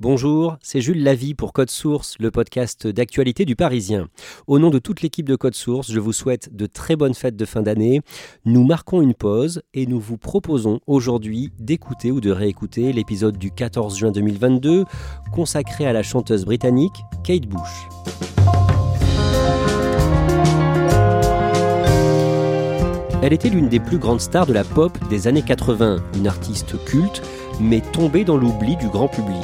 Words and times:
Bonjour, 0.00 0.56
c'est 0.62 0.80
Jules 0.80 1.04
Lavie 1.04 1.34
pour 1.34 1.52
Code 1.52 1.68
Source, 1.68 2.16
le 2.18 2.30
podcast 2.30 2.86
d'actualité 2.86 3.44
du 3.44 3.54
Parisien. 3.54 4.08
Au 4.46 4.58
nom 4.58 4.70
de 4.70 4.78
toute 4.78 5.02
l'équipe 5.02 5.28
de 5.28 5.36
Code 5.36 5.54
Source, 5.54 5.92
je 5.92 6.00
vous 6.00 6.14
souhaite 6.14 6.56
de 6.56 6.64
très 6.64 6.96
bonnes 6.96 7.12
fêtes 7.12 7.36
de 7.36 7.44
fin 7.44 7.60
d'année. 7.60 8.00
Nous 8.46 8.64
marquons 8.64 9.02
une 9.02 9.12
pause 9.12 9.60
et 9.74 9.84
nous 9.84 10.00
vous 10.00 10.16
proposons 10.16 10.80
aujourd'hui 10.86 11.52
d'écouter 11.58 12.12
ou 12.12 12.22
de 12.22 12.30
réécouter 12.30 12.94
l'épisode 12.94 13.36
du 13.36 13.50
14 13.50 13.98
juin 13.98 14.10
2022 14.10 14.86
consacré 15.32 15.84
à 15.84 15.92
la 15.92 16.02
chanteuse 16.02 16.46
britannique 16.46 16.96
Kate 17.22 17.44
Bush. 17.44 17.60
Elle 23.22 23.34
était 23.34 23.50
l'une 23.50 23.68
des 23.68 23.80
plus 23.80 23.98
grandes 23.98 24.22
stars 24.22 24.46
de 24.46 24.54
la 24.54 24.64
pop 24.64 24.96
des 25.10 25.26
années 25.26 25.42
80, 25.42 25.98
une 26.16 26.26
artiste 26.26 26.82
culte, 26.86 27.20
mais 27.60 27.82
tombée 27.82 28.24
dans 28.24 28.38
l'oubli 28.38 28.76
du 28.76 28.88
grand 28.88 29.08
public. 29.08 29.36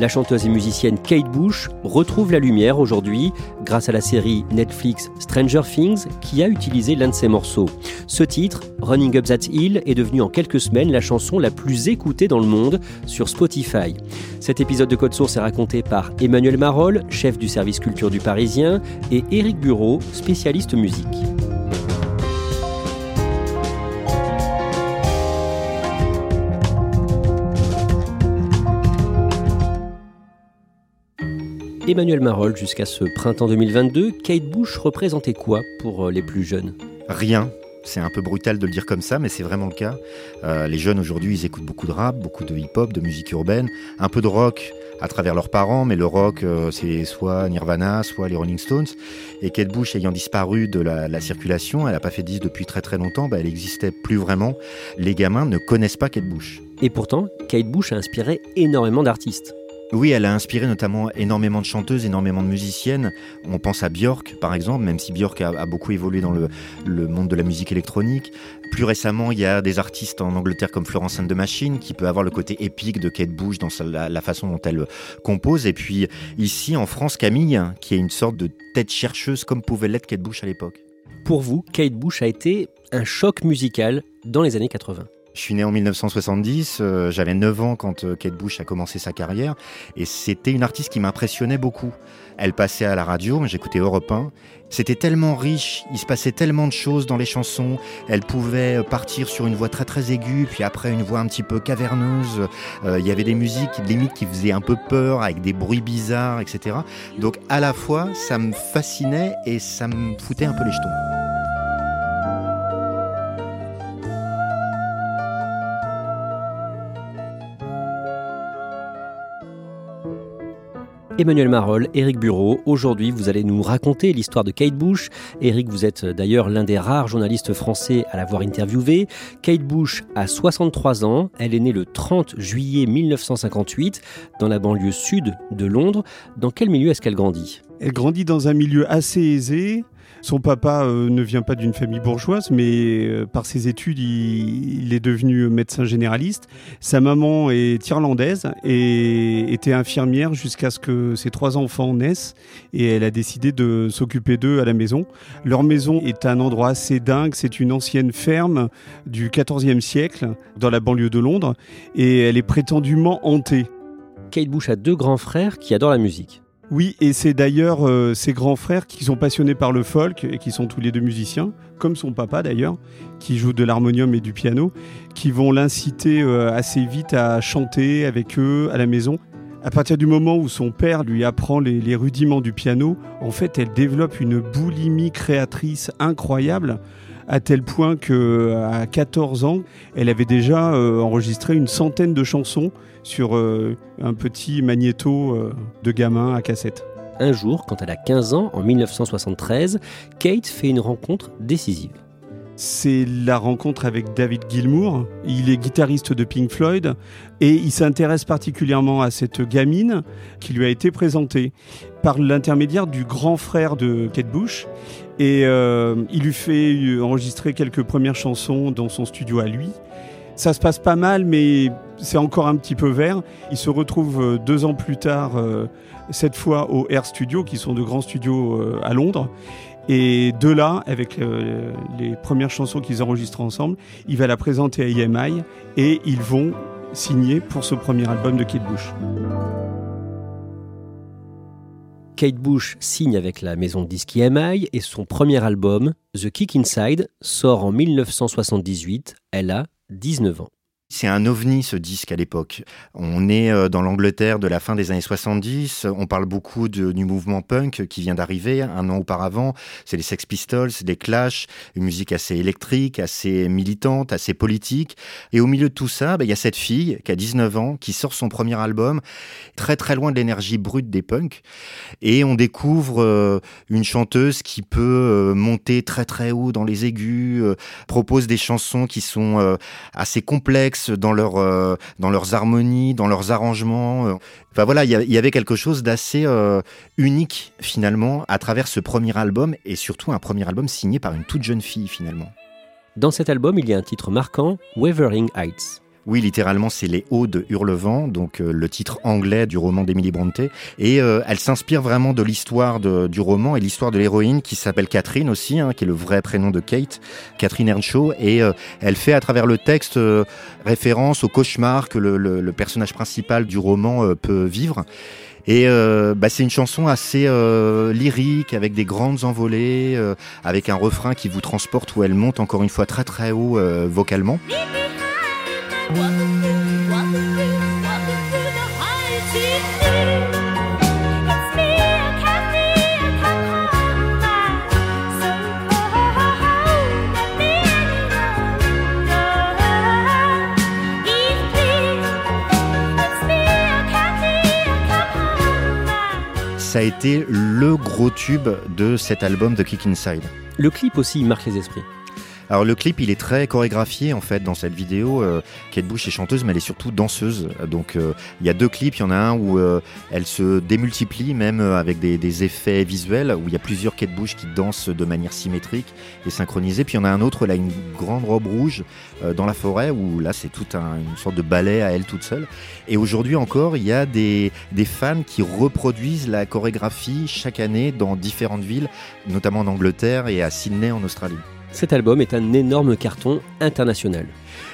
La 0.00 0.08
chanteuse 0.08 0.46
et 0.46 0.48
musicienne 0.48 0.98
Kate 0.98 1.30
Bush 1.30 1.68
retrouve 1.84 2.32
la 2.32 2.38
lumière 2.38 2.78
aujourd'hui 2.78 3.32
grâce 3.64 3.88
à 3.88 3.92
la 3.92 4.00
série 4.00 4.44
Netflix 4.50 5.10
Stranger 5.18 5.60
Things 5.62 6.06
qui 6.20 6.42
a 6.42 6.48
utilisé 6.48 6.94
l'un 6.94 7.08
de 7.08 7.14
ses 7.14 7.28
morceaux. 7.28 7.68
Ce 8.06 8.24
titre, 8.24 8.62
Running 8.80 9.16
Up 9.16 9.26
That 9.26 9.48
Hill, 9.50 9.82
est 9.86 9.94
devenu 9.94 10.22
en 10.22 10.28
quelques 10.28 10.60
semaines 10.60 10.90
la 10.90 11.00
chanson 11.00 11.38
la 11.38 11.50
plus 11.50 11.88
écoutée 11.88 12.26
dans 12.26 12.40
le 12.40 12.46
monde 12.46 12.80
sur 13.06 13.28
Spotify. 13.28 13.94
Cet 14.40 14.60
épisode 14.60 14.88
de 14.88 14.96
Code 14.96 15.14
Source 15.14 15.36
est 15.36 15.40
raconté 15.40 15.82
par 15.82 16.10
Emmanuel 16.20 16.56
Marolles, 16.56 17.04
chef 17.08 17.38
du 17.38 17.48
service 17.48 17.78
culture 17.78 18.10
du 18.10 18.18
Parisien, 18.18 18.80
et 19.10 19.24
Éric 19.30 19.58
Bureau, 19.58 20.00
spécialiste 20.12 20.74
musique. 20.74 21.06
Emmanuel 31.92 32.20
Marolles, 32.20 32.56
jusqu'à 32.56 32.86
ce 32.86 33.04
printemps 33.04 33.48
2022, 33.48 34.12
Kate 34.24 34.44
Bush 34.44 34.78
représentait 34.78 35.34
quoi 35.34 35.60
pour 35.78 36.06
euh, 36.06 36.10
les 36.10 36.22
plus 36.22 36.42
jeunes? 36.42 36.72
Rien. 37.06 37.50
C'est 37.84 38.00
un 38.00 38.08
peu 38.08 38.22
brutal 38.22 38.58
de 38.58 38.64
le 38.64 38.72
dire 38.72 38.86
comme 38.86 39.02
ça, 39.02 39.18
mais 39.18 39.28
c'est 39.28 39.42
vraiment 39.42 39.66
le 39.66 39.74
cas. 39.74 39.98
Euh, 40.42 40.68
les 40.68 40.78
jeunes 40.78 40.98
aujourd'hui, 40.98 41.34
ils 41.38 41.44
écoutent 41.44 41.66
beaucoup 41.66 41.86
de 41.86 41.92
rap, 41.92 42.16
beaucoup 42.16 42.44
de 42.44 42.56
hip-hop, 42.56 42.94
de 42.94 43.02
musique 43.02 43.30
urbaine, 43.32 43.68
un 43.98 44.08
peu 44.08 44.22
de 44.22 44.26
rock 44.26 44.72
à 45.02 45.08
travers 45.08 45.34
leurs 45.34 45.50
parents, 45.50 45.84
mais 45.84 45.96
le 45.96 46.06
rock, 46.06 46.44
euh, 46.44 46.70
c'est 46.70 47.04
soit 47.04 47.46
Nirvana, 47.50 48.02
soit 48.02 48.30
les 48.30 48.36
Rolling 48.36 48.56
Stones. 48.56 48.86
Et 49.42 49.50
Kate 49.50 49.68
Bush 49.68 49.94
ayant 49.94 50.12
disparu 50.12 50.68
de 50.68 50.80
la, 50.80 51.20
circulation, 51.20 51.86
elle 51.86 51.92
n'a 51.92 52.00
pas 52.00 52.08
fait 52.08 52.22
10 52.22 52.40
depuis 52.40 52.64
très 52.64 52.80
très 52.80 52.96
longtemps, 52.96 53.28
bah, 53.28 53.36
elle 53.38 53.44
n'existait 53.44 53.90
plus 53.90 54.16
vraiment. 54.16 54.54
Les 54.96 55.14
gamins 55.14 55.44
ne 55.44 55.58
connaissent 55.58 55.98
pas 55.98 56.08
Kate 56.08 56.24
Bush. 56.24 56.62
Et 56.80 56.88
pourtant, 56.88 57.28
Kate 57.50 57.66
Bush 57.66 57.92
a 57.92 57.96
inspiré 57.96 58.40
énormément 58.56 59.02
d'artistes. 59.02 59.54
Oui, 59.92 60.10
elle 60.10 60.24
a 60.24 60.32
inspiré 60.32 60.66
notamment 60.66 61.10
énormément 61.10 61.60
de 61.60 61.66
chanteuses, 61.66 62.06
énormément 62.06 62.42
de 62.42 62.48
musiciennes. 62.48 63.12
On 63.44 63.58
pense 63.58 63.82
à 63.82 63.90
Björk, 63.90 64.36
par 64.40 64.54
exemple, 64.54 64.84
même 64.84 64.98
si 64.98 65.12
Björk 65.12 65.42
a, 65.42 65.66
beaucoup 65.66 65.92
évolué 65.92 66.22
dans 66.22 66.32
le, 66.32 66.48
monde 67.08 67.28
de 67.28 67.36
la 67.36 67.42
musique 67.42 67.72
électronique. 67.72 68.32
Plus 68.70 68.84
récemment, 68.84 69.32
il 69.32 69.38
y 69.38 69.44
a 69.44 69.60
des 69.60 69.78
artistes 69.78 70.22
en 70.22 70.34
Angleterre 70.34 70.70
comme 70.70 70.86
Florence 70.86 71.20
and 71.20 71.26
the 71.26 71.34
Machine, 71.34 71.78
qui 71.78 71.92
peut 71.92 72.08
avoir 72.08 72.24
le 72.24 72.30
côté 72.30 72.64
épique 72.64 73.00
de 73.00 73.10
Kate 73.10 73.36
Bush 73.36 73.58
dans 73.58 73.68
la, 73.84 74.20
façon 74.22 74.48
dont 74.48 74.60
elle 74.64 74.86
compose. 75.24 75.66
Et 75.66 75.74
puis 75.74 76.08
ici, 76.38 76.74
en 76.74 76.86
France, 76.86 77.18
Camille, 77.18 77.60
qui 77.82 77.94
est 77.94 77.98
une 77.98 78.10
sorte 78.10 78.38
de 78.38 78.48
tête 78.74 78.90
chercheuse 78.90 79.44
comme 79.44 79.60
pouvait 79.60 79.88
l'être 79.88 80.06
Kate 80.06 80.22
Bush 80.22 80.42
à 80.42 80.46
l'époque. 80.46 80.80
Pour 81.26 81.42
vous, 81.42 81.62
Kate 81.70 81.92
Bush 81.92 82.22
a 82.22 82.26
été 82.26 82.68
un 82.92 83.04
choc 83.04 83.44
musical 83.44 84.02
dans 84.24 84.40
les 84.40 84.56
années 84.56 84.68
80 84.68 85.04
je 85.34 85.40
suis 85.40 85.54
né 85.54 85.64
en 85.64 85.72
1970, 85.72 86.78
euh, 86.80 87.10
j'avais 87.10 87.32
9 87.34 87.60
ans 87.62 87.76
quand 87.76 88.04
euh, 88.04 88.16
Kate 88.16 88.34
Bush 88.34 88.60
a 88.60 88.64
commencé 88.64 88.98
sa 88.98 89.12
carrière 89.12 89.54
et 89.96 90.04
c'était 90.04 90.52
une 90.52 90.62
artiste 90.62 90.90
qui 90.90 91.00
m'impressionnait 91.00 91.58
beaucoup. 91.58 91.92
Elle 92.36 92.52
passait 92.52 92.84
à 92.84 92.94
la 92.94 93.04
radio, 93.04 93.46
j'écoutais 93.46 93.78
Europe 93.78 94.10
1. 94.10 94.30
C'était 94.68 94.94
tellement 94.94 95.34
riche, 95.34 95.84
il 95.92 95.98
se 95.98 96.06
passait 96.06 96.32
tellement 96.32 96.66
de 96.66 96.72
choses 96.72 97.06
dans 97.06 97.16
les 97.16 97.24
chansons. 97.24 97.78
Elle 98.08 98.20
pouvait 98.20 98.76
euh, 98.76 98.82
partir 98.82 99.28
sur 99.28 99.46
une 99.46 99.54
voix 99.54 99.70
très 99.70 99.84
très 99.84 100.12
aiguë, 100.12 100.46
puis 100.50 100.64
après 100.64 100.90
une 100.90 101.02
voix 101.02 101.20
un 101.20 101.26
petit 101.26 101.42
peu 101.42 101.60
caverneuse. 101.60 102.48
il 102.84 103.06
y 103.06 103.10
avait 103.10 103.24
des 103.24 103.34
musiques 103.34 103.78
limite 103.86 104.12
qui 104.12 104.26
faisaient 104.26 104.52
un 104.52 104.60
peu 104.60 104.76
peur, 104.88 105.22
avec 105.22 105.40
des 105.40 105.52
bruits 105.52 105.80
bizarres, 105.80 106.40
etc. 106.40 106.76
Donc 107.18 107.38
à 107.48 107.60
la 107.60 107.72
fois, 107.72 108.08
ça 108.14 108.38
me 108.38 108.52
fascinait 108.52 109.32
et 109.46 109.58
ça 109.58 109.88
me 109.88 110.16
foutait 110.18 110.46
un 110.46 110.52
peu 110.52 110.64
les 110.64 110.72
jetons. 110.72 111.21
Emmanuel 121.18 121.50
Marolles, 121.50 121.88
Éric 121.92 122.18
Bureau. 122.18 122.60
Aujourd'hui, 122.64 123.10
vous 123.10 123.28
allez 123.28 123.44
nous 123.44 123.60
raconter 123.60 124.14
l'histoire 124.14 124.44
de 124.44 124.50
Kate 124.50 124.74
Bush. 124.74 125.10
Éric, 125.42 125.68
vous 125.68 125.84
êtes 125.84 126.06
d'ailleurs 126.06 126.48
l'un 126.48 126.64
des 126.64 126.78
rares 126.78 127.06
journalistes 127.06 127.52
français 127.52 128.06
à 128.10 128.16
l'avoir 128.16 128.40
interviewé. 128.40 129.08
Kate 129.42 129.60
Bush 129.60 130.04
a 130.14 130.26
63 130.26 131.04
ans. 131.04 131.30
Elle 131.38 131.54
est 131.54 131.60
née 131.60 131.72
le 131.72 131.84
30 131.84 132.36
juillet 132.38 132.86
1958 132.86 134.00
dans 134.40 134.48
la 134.48 134.58
banlieue 134.58 134.90
sud 134.90 135.36
de 135.50 135.66
Londres. 135.66 136.02
Dans 136.38 136.50
quel 136.50 136.70
milieu 136.70 136.90
est-ce 136.90 137.02
qu'elle 137.02 137.14
grandit? 137.14 137.60
Elle 137.78 137.92
grandit 137.92 138.24
dans 138.24 138.48
un 138.48 138.54
milieu 138.54 138.90
assez 138.90 139.20
aisé, 139.20 139.84
son 140.22 140.38
papa 140.38 140.84
euh, 140.84 141.10
ne 141.10 141.20
vient 141.20 141.42
pas 141.42 141.56
d'une 141.56 141.74
famille 141.74 141.98
bourgeoise, 141.98 142.52
mais 142.52 143.06
euh, 143.06 143.26
par 143.26 143.44
ses 143.44 143.66
études, 143.66 143.98
il, 143.98 144.94
est 144.94 145.00
devenu 145.00 145.48
médecin 145.48 145.84
généraliste. 145.84 146.48
Sa 146.78 147.00
maman 147.00 147.50
est 147.50 147.88
irlandaise 147.88 148.46
et 148.62 149.52
était 149.52 149.72
infirmière 149.72 150.32
jusqu'à 150.32 150.70
ce 150.70 150.78
que 150.78 151.16
ses 151.16 151.30
trois 151.30 151.56
enfants 151.56 151.92
naissent. 151.92 152.34
Et 152.72 152.86
elle 152.86 153.02
a 153.02 153.10
décidé 153.10 153.50
de 153.50 153.88
s'occuper 153.90 154.36
d'eux 154.36 154.60
à 154.60 154.64
la 154.64 154.74
maison. 154.74 155.06
Leur 155.44 155.64
maison 155.64 156.00
est 156.00 156.24
un 156.24 156.38
endroit 156.38 156.68
assez 156.68 157.00
dingue. 157.00 157.34
C'est 157.34 157.58
une 157.58 157.72
ancienne 157.72 158.12
ferme 158.12 158.68
du 159.06 159.28
XIVe 159.28 159.80
siècle 159.80 160.34
dans 160.56 160.70
la 160.70 160.78
banlieue 160.78 161.10
de 161.10 161.18
Londres. 161.18 161.54
Et 161.96 162.20
elle 162.20 162.36
est 162.36 162.42
prétendument 162.42 163.18
hantée. 163.26 163.66
Kate 164.30 164.48
Bush 164.48 164.68
a 164.68 164.76
deux 164.76 164.94
grands 164.94 165.16
frères 165.16 165.58
qui 165.58 165.74
adorent 165.74 165.90
la 165.90 165.98
musique. 165.98 166.41
Oui, 166.72 166.96
et 167.02 167.12
c'est 167.12 167.34
d'ailleurs 167.34 167.86
euh, 167.86 168.14
ses 168.14 168.32
grands 168.32 168.56
frères 168.56 168.86
qui 168.86 169.04
sont 169.04 169.16
passionnés 169.16 169.54
par 169.54 169.72
le 169.72 169.82
folk 169.82 170.24
et 170.24 170.38
qui 170.38 170.50
sont 170.50 170.66
tous 170.66 170.80
les 170.80 170.90
deux 170.90 171.00
musiciens, 171.00 171.52
comme 171.76 171.96
son 171.96 172.14
papa 172.14 172.42
d'ailleurs, 172.42 172.78
qui 173.20 173.36
joue 173.36 173.52
de 173.52 173.62
l'harmonium 173.62 174.14
et 174.14 174.20
du 174.20 174.32
piano, 174.32 174.72
qui 175.14 175.30
vont 175.30 175.52
l'inciter 175.52 176.22
euh, 176.22 176.50
assez 176.50 176.86
vite 176.86 177.12
à 177.12 177.42
chanter 177.42 178.06
avec 178.06 178.38
eux 178.38 178.70
à 178.72 178.78
la 178.78 178.86
maison. 178.86 179.18
À 179.62 179.70
partir 179.70 179.98
du 179.98 180.06
moment 180.06 180.38
où 180.38 180.48
son 180.48 180.70
père 180.70 181.04
lui 181.04 181.24
apprend 181.24 181.60
les 181.60 181.94
rudiments 181.94 182.40
du 182.40 182.54
piano, 182.54 182.96
en 183.20 183.30
fait, 183.30 183.58
elle 183.58 183.74
développe 183.74 184.18
une 184.18 184.40
boulimie 184.40 185.10
créatrice 185.10 185.90
incroyable 185.98 186.80
à 187.28 187.40
tel 187.40 187.62
point 187.62 187.96
que 187.96 188.54
à 188.70 188.86
14 188.86 189.44
ans, 189.44 189.60
elle 189.96 190.08
avait 190.08 190.24
déjà 190.24 190.72
euh, 190.74 191.00
enregistré 191.00 191.54
une 191.54 191.68
centaine 191.68 192.14
de 192.14 192.24
chansons 192.24 192.72
sur 193.02 193.36
euh, 193.36 193.76
un 194.00 194.14
petit 194.14 194.62
magnéto 194.62 195.34
euh, 195.34 195.54
de 195.82 195.92
gamin 195.92 196.34
à 196.34 196.42
cassette. 196.42 196.84
Un 197.18 197.32
jour, 197.32 197.66
quand 197.66 197.82
elle 197.82 197.90
a 197.90 197.96
15 197.96 198.34
ans, 198.34 198.50
en 198.52 198.62
1973, 198.62 199.78
Kate 200.18 200.46
fait 200.46 200.68
une 200.68 200.80
rencontre 200.80 201.30
décisive. 201.40 201.92
C'est 202.56 203.06
la 203.06 203.38
rencontre 203.38 203.86
avec 203.86 204.14
David 204.14 204.42
Gilmour. 204.48 205.06
Il 205.26 205.50
est 205.50 205.56
guitariste 205.56 206.12
de 206.12 206.24
Pink 206.24 206.50
Floyd 206.50 206.94
et 207.40 207.50
il 207.50 207.70
s'intéresse 207.70 208.24
particulièrement 208.24 209.02
à 209.02 209.10
cette 209.10 209.42
gamine 209.42 210.02
qui 210.38 210.52
lui 210.52 210.64
a 210.64 210.68
été 210.68 210.90
présentée 210.90 211.52
par 212.02 212.18
l'intermédiaire 212.18 212.86
du 212.86 213.04
grand 213.04 213.36
frère 213.36 213.76
de 213.76 214.08
Kate 214.12 214.30
Bush. 214.30 214.66
Et 215.18 215.42
euh, 215.44 215.96
il 216.12 216.22
lui 216.22 216.32
fait 216.32 217.00
enregistrer 217.00 217.54
quelques 217.54 217.82
premières 217.82 218.16
chansons 218.16 218.70
dans 218.70 218.88
son 218.88 219.04
studio 219.04 219.40
à 219.40 219.46
lui. 219.46 219.70
Ça 220.34 220.52
se 220.54 220.60
passe 220.60 220.78
pas 220.78 220.96
mal, 220.96 221.24
mais 221.24 221.70
c'est 221.98 222.16
encore 222.16 222.48
un 222.48 222.56
petit 222.56 222.74
peu 222.74 222.88
vert. 222.88 223.22
Il 223.50 223.56
se 223.56 223.70
retrouve 223.70 224.22
euh, 224.22 224.38
deux 224.38 224.64
ans 224.64 224.74
plus 224.74 224.96
tard, 224.96 225.36
euh, 225.36 225.66
cette 226.10 226.34
fois 226.34 226.72
au 226.72 226.86
Air 226.88 227.04
Studio, 227.04 227.44
qui 227.44 227.58
sont 227.58 227.74
de 227.74 227.82
grands 227.82 228.00
studios 228.00 228.80
à 228.82 228.94
Londres. 228.94 229.28
Et 229.88 230.32
de 230.40 230.48
là, 230.48 230.82
avec 230.86 231.18
euh, 231.18 231.72
les 231.98 232.14
premières 232.16 232.50
chansons 232.50 232.80
qu'ils 232.80 233.02
enregistrent 233.02 233.40
ensemble, 233.40 233.76
il 234.08 234.16
va 234.16 234.26
la 234.26 234.36
présenter 234.36 234.82
à 234.82 234.86
EMI 234.86 235.42
et 235.76 236.00
ils 236.04 236.20
vont 236.20 236.52
signer 236.92 237.40
pour 237.40 237.64
ce 237.64 237.74
premier 237.74 238.08
album 238.08 238.36
de 238.36 238.44
Kate 238.44 238.64
Bush. 238.64 238.92
Kate 242.16 242.36
Bush 242.36 242.76
signe 242.78 243.16
avec 243.16 243.40
la 243.40 243.56
maison 243.56 243.82
de 243.82 243.88
disques 243.88 244.16
EMI 244.16 244.68
et 244.72 244.80
son 244.80 245.04
premier 245.04 245.42
album, 245.42 245.94
The 246.14 246.30
Kick 246.30 246.54
Inside, 246.54 247.08
sort 247.20 247.64
en 247.64 247.72
1978. 247.72 249.16
Elle 249.32 249.50
a 249.50 249.66
19 249.90 250.42
ans. 250.42 250.48
C'est 250.94 251.06
un 251.06 251.24
ovni 251.24 251.62
ce 251.62 251.74
disque 251.74 252.12
à 252.12 252.16
l'époque. 252.16 252.64
On 252.92 253.30
est 253.30 253.50
euh, 253.50 253.70
dans 253.70 253.80
l'Angleterre 253.80 254.38
de 254.38 254.46
la 254.46 254.60
fin 254.60 254.74
des 254.74 254.90
années 254.90 255.00
70. 255.00 255.86
On 255.86 256.06
parle 256.06 256.26
beaucoup 256.26 256.68
du 256.68 257.06
mouvement 257.06 257.40
punk 257.40 257.86
qui 257.86 258.02
vient 258.02 258.14
d'arriver 258.14 258.60
un 258.60 258.90
an 258.90 258.98
auparavant. 258.98 259.54
C'est 259.86 259.96
les 259.96 260.02
Sex 260.02 260.26
Pistols, 260.26 260.70
des 260.82 260.96
Clash, 260.96 261.46
une 261.76 261.84
musique 261.84 262.12
assez 262.12 262.36
électrique, 262.36 262.98
assez 262.98 263.48
militante, 263.48 264.12
assez 264.12 264.34
politique. 264.34 264.98
Et 265.32 265.40
au 265.40 265.46
milieu 265.46 265.70
de 265.70 265.74
tout 265.74 265.88
ça, 265.88 266.18
bah, 266.18 266.24
il 266.24 266.28
y 266.28 266.32
a 266.32 266.36
cette 266.36 266.56
fille 266.56 266.98
qui 267.06 267.10
a 267.10 267.16
19 267.16 267.56
ans, 267.56 267.76
qui 267.78 267.94
sort 267.94 268.12
son 268.12 268.28
premier 268.28 268.60
album, 268.60 269.00
très 269.56 269.76
très 269.76 269.94
loin 269.94 270.10
de 270.10 270.16
l'énergie 270.16 270.58
brute 270.58 270.90
des 270.90 271.00
punks. 271.00 271.40
Et 272.02 272.22
on 272.22 272.34
découvre 272.34 273.02
euh, 273.02 273.40
une 273.70 273.84
chanteuse 273.84 274.42
qui 274.42 274.60
peut 274.60 274.80
euh, 274.82 275.34
monter 275.34 275.82
très 275.84 276.04
très 276.04 276.32
haut 276.32 276.52
dans 276.52 276.64
les 276.64 276.84
aigus, 276.84 277.42
propose 277.88 278.26
des 278.26 278.36
chansons 278.36 278.86
qui 278.86 279.00
sont 279.00 279.56
assez 279.94 280.20
complexes 280.20 280.81
dans, 280.90 281.14
euh, 281.16 281.76
dans 281.98 282.10
leurs 282.10 282.34
harmonies, 282.34 282.94
dans 282.94 283.06
leurs 283.06 283.32
arrangements. 283.32 284.06
Euh. 284.06 284.14
Enfin 284.52 284.64
voilà, 284.64 284.84
il 284.84 284.90
y, 284.90 285.18
avait 285.18 285.30
quelque 285.30 285.56
chose 285.56 285.82
d'assez 285.82 286.24
euh, 286.26 286.60
unique 286.98 287.52
finalement 287.60 288.24
à 288.28 288.38
travers 288.38 288.68
ce 288.68 288.80
premier 288.80 289.16
album 289.16 289.54
et 289.64 289.76
surtout 289.76 290.12
un 290.12 290.18
premier 290.18 290.46
album 290.46 290.68
signé 290.68 290.98
par 290.98 291.14
une 291.14 291.24
toute 291.24 291.42
jeune 291.42 291.62
fille 291.62 291.88
finalement. 291.88 292.30
Dans 292.96 293.10
cet 293.10 293.30
album, 293.30 293.58
il 293.58 293.68
y 293.68 293.72
a 293.72 293.78
un 293.78 293.82
titre 293.82 294.10
marquant, 294.10 294.58
Wavering 294.76 295.30
Heights. 295.34 295.81
Oui, 296.04 296.20
littéralement, 296.20 296.68
c'est 296.68 296.88
Les 296.88 297.04
Hauts 297.10 297.28
de 297.28 297.46
Hurlevent, 297.48 298.08
donc 298.08 298.40
euh, 298.40 298.50
le 298.52 298.68
titre 298.68 298.98
anglais 299.04 299.46
du 299.46 299.56
roman 299.56 299.84
d'Emily 299.84 300.10
Bronte. 300.10 300.40
Et 300.78 301.00
euh, 301.00 301.20
elle 301.28 301.38
s'inspire 301.38 301.80
vraiment 301.80 302.12
de 302.12 302.24
l'histoire 302.24 302.80
du 302.80 303.20
roman 303.20 303.54
et 303.54 303.60
l'histoire 303.60 303.92
de 303.92 303.98
l'héroïne 303.98 304.42
qui 304.42 304.56
s'appelle 304.56 304.88
Catherine 304.88 305.30
aussi, 305.30 305.60
hein, 305.60 305.72
qui 305.72 305.84
est 305.84 305.86
le 305.86 305.92
vrai 305.92 306.20
prénom 306.20 306.50
de 306.50 306.58
Kate, 306.58 307.00
Catherine 307.38 307.68
Earnshaw. 307.68 308.14
Et 308.18 308.42
euh, 308.42 308.52
elle 308.80 308.96
fait 308.96 309.12
à 309.12 309.20
travers 309.20 309.46
le 309.46 309.58
texte 309.58 309.98
référence 310.66 311.22
au 311.22 311.28
cauchemar 311.28 311.88
que 311.88 311.98
le, 311.98 312.52
personnage 312.52 312.94
principal 312.94 313.46
du 313.46 313.58
roman 313.58 314.14
peut 314.16 314.44
vivre. 314.44 314.84
Et 315.46 315.66
bah, 315.66 316.28
c'est 316.28 316.42
une 316.42 316.50
chanson 316.50 316.86
assez 316.86 317.26
lyrique, 317.94 318.54
avec 318.54 318.74
des 318.74 318.84
grandes 318.84 319.24
envolées, 319.24 319.98
avec 320.44 320.68
un 320.68 320.74
refrain 320.74 321.14
qui 321.14 321.28
vous 321.28 321.40
transporte 321.40 321.96
où 321.96 322.04
elle 322.04 322.14
monte 322.14 322.40
encore 322.40 322.62
une 322.62 322.68
fois 322.68 322.86
très 322.86 323.04
très 323.04 323.30
haut 323.30 323.58
vocalement. 323.88 324.38
Ça 346.72 346.78
a 346.78 346.82
été 346.82 347.26
le 347.28 347.76
gros 347.76 348.08
tube 348.08 348.48
de 348.74 348.96
cet 348.96 349.22
album 349.22 349.54
de 349.54 349.62
Kick 349.62 349.86
Inside. 349.86 350.22
Le 350.56 350.70
clip 350.70 350.96
aussi 350.96 351.22
marque 351.22 351.44
les 351.44 351.58
esprits. 351.58 351.82
Alors 352.52 352.66
le 352.66 352.74
clip, 352.74 353.00
il 353.00 353.08
est 353.08 353.18
très 353.18 353.46
chorégraphié 353.46 354.12
en 354.12 354.20
fait 354.20 354.44
dans 354.44 354.52
cette 354.52 354.74
vidéo. 354.74 355.22
Euh, 355.22 355.40
Kate 355.70 355.86
Bush 355.86 356.06
est 356.06 356.10
chanteuse, 356.10 356.44
mais 356.44 356.50
elle 356.50 356.58
est 356.58 356.60
surtout 356.60 356.90
danseuse. 356.90 357.48
Donc 357.66 357.96
euh, 357.96 358.12
il 358.42 358.46
y 358.46 358.50
a 358.50 358.52
deux 358.52 358.68
clips. 358.68 358.96
Il 358.96 359.00
y 359.00 359.02
en 359.04 359.10
a 359.10 359.16
un 359.16 359.32
où 359.32 359.58
euh, 359.58 359.80
elle 360.10 360.26
se 360.26 360.58
démultiplie 360.58 361.32
même 361.32 361.62
avec 361.62 361.98
des, 361.98 362.44
effets 362.44 362.84
visuels, 362.84 363.34
où 363.34 363.44
il 363.46 363.54
y 363.54 363.56
a 363.56 363.58
plusieurs 363.58 363.96
Kate 363.96 364.14
Bush 364.14 364.36
qui 364.36 364.44
dansent 364.54 364.90
de 364.90 365.04
manière 365.06 365.32
symétrique 365.32 365.94
et 366.26 366.30
synchronisée. 366.30 366.84
Puis 366.84 366.92
il 366.92 366.96
y 366.98 367.00
en 367.00 367.04
a 367.04 367.08
un 367.08 367.22
autre, 367.22 367.44
elle 367.44 367.52
a 367.52 367.54
une 367.54 367.72
grande 367.96 368.26
robe 368.26 368.46
rouge 368.46 368.84
dans 369.34 369.46
la 369.46 369.54
forêt, 369.54 369.88
où 369.88 370.20
là 370.20 370.34
c'est 370.34 370.52
toute 370.52 370.74
une 370.74 371.16
sorte 371.16 371.36
de 371.36 371.42
ballet 371.42 371.80
à 371.80 371.92
elle 371.92 372.04
toute 372.04 372.22
seule. 372.22 372.46
Et 372.86 372.98
aujourd'hui 372.98 373.34
encore, 373.34 373.78
il 373.78 373.84
y 373.84 373.92
a 373.92 374.04
des 374.04 374.50
fans 374.84 375.22
qui 375.26 375.40
reproduisent 375.40 376.28
la 376.28 376.44
chorégraphie 376.44 377.26
chaque 377.28 377.60
année 377.60 377.92
dans 377.92 378.14
différentes 378.14 378.64
villes, 378.64 378.90
notamment 379.26 379.60
en 379.60 379.66
Angleterre 379.68 380.28
et 380.28 380.42
à 380.42 380.50
Sydney 380.50 380.90
en 380.90 381.02
Australie. 381.02 381.38
Cet 381.72 381.92
album 381.92 382.20
est 382.20 382.34
un 382.34 382.52
énorme 382.52 382.96
carton 382.96 383.40
international. 383.60 384.26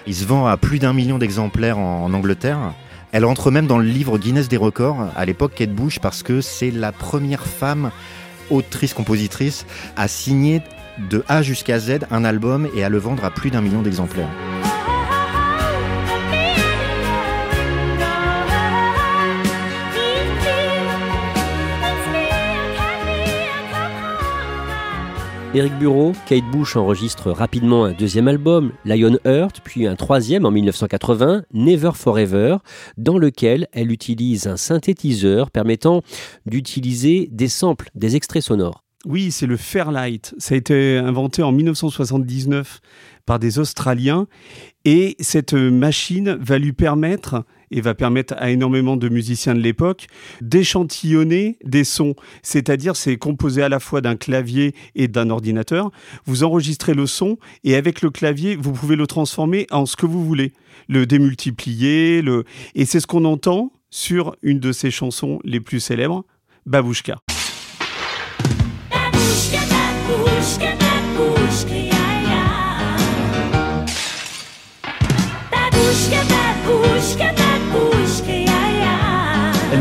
Il 0.06 0.15
se 0.15 0.25
vend 0.25 0.47
à 0.47 0.56
plus 0.56 0.79
d'un 0.79 0.93
million 0.93 1.19
d'exemplaires 1.19 1.79
en, 1.79 2.12
Angleterre. 2.12 2.75
Elle 3.12 3.25
entre 3.25 3.50
même 3.50 3.67
dans 3.67 3.79
le 3.79 3.85
livre 3.87 4.19
Guinness 4.19 4.49
des 4.49 4.56
records 4.56 5.06
à 5.17 5.25
l'époque 5.25 5.55
Kate 5.55 5.73
Bush 5.73 6.00
parce 6.00 6.23
que 6.23 6.41
c'est 6.41 6.71
la 6.71 6.93
première 6.93 7.47
femme 7.47 7.91
autrice-compositrice 8.50 9.65
à 9.97 10.09
signer 10.09 10.61
de 11.11 11.25
A 11.29 11.43
jusqu'à 11.43 11.79
Z 11.79 12.00
un 12.11 12.25
album 12.25 12.69
et 12.75 12.83
à 12.83 12.89
le 12.89 12.99
vendre 12.99 13.25
à 13.25 13.31
plus 13.31 13.51
d'un 13.51 13.61
million 13.61 13.83
d'exemplaires. 13.83 14.29
Eric 25.58 25.76
Bureau, 25.81 26.12
Kate 26.28 26.49
Bush 26.52 26.76
enregistre 26.76 27.32
rapidement 27.32 27.84
un 27.84 27.93
deuxième 27.93 28.28
album, 28.28 28.70
Lion 28.84 29.19
Heart, 29.25 29.60
puis 29.64 29.88
un 29.88 29.96
troisième 29.96 30.46
en 30.46 30.52
1980, 30.52 31.43
Never 31.52 31.90
Forever, 31.96 32.58
dans 32.96 33.19
lequel 33.19 33.66
elle 33.72 33.90
utilise 33.90 34.46
un 34.46 34.56
synthétiseur 34.56 35.50
permettant 35.50 36.03
d'utiliser 36.46 37.29
des 37.32 37.48
samples, 37.48 37.91
des 37.96 38.15
extraits 38.15 38.44
sonores. 38.44 38.84
Oui, 39.05 39.32
c'est 39.32 39.46
le 39.46 39.56
Fairlight. 39.56 40.32
Ça 40.38 40.55
a 40.55 40.58
été 40.58 40.96
inventé 40.96 41.43
en 41.43 41.50
1979 41.50 42.79
par 43.27 43.41
des 43.41 43.58
Australiens 43.58 44.29
et 44.84 45.17
cette 45.19 45.55
machine 45.55 46.38
va 46.41 46.58
lui 46.58 46.72
permettre 46.72 47.44
et 47.70 47.81
va 47.81 47.94
permettre 47.94 48.34
à 48.39 48.51
énormément 48.51 48.96
de 48.96 49.08
musiciens 49.08 49.55
de 49.55 49.60
l'époque 49.60 50.06
d'échantillonner 50.41 51.58
des 51.65 51.84
sons. 51.84 52.15
C'est-à-dire, 52.43 52.96
c'est 52.96 53.17
composé 53.17 53.63
à 53.63 53.69
la 53.69 53.81
fois 53.81 54.01
d'un 54.01 54.17
clavier 54.17 54.75
et 54.94 55.08
d'un 55.08 55.31
ordinateur. 55.31 55.91
Vous 56.27 56.44
enregistrez 56.44 56.94
le 56.94 57.06
son 57.06 57.39
et 57.65 57.75
avec 57.75 58.03
le 58.03 58.10
clavier, 58.10 58.56
vous 58.56 58.72
pouvez 58.72 58.96
le 58.96 59.06
transformer 59.06 59.67
en 59.70 59.87
ce 59.87 59.96
que 59.96 60.06
vous 60.06 60.25
voulez. 60.25 60.53
Le 60.89 61.06
démultiplier, 61.06 62.22
le... 62.22 62.44
et 62.75 62.84
c'est 62.84 63.01
ce 63.01 63.06
qu'on 63.06 63.25
entend 63.25 63.72
sur 63.91 64.37
une 64.43 64.60
de 64.60 64.72
ses 64.72 64.91
chansons 64.91 65.39
les 65.44 65.60
plus 65.60 65.81
célèbres, 65.81 66.25
Babushka. 66.67 67.17
Elle 77.20 77.47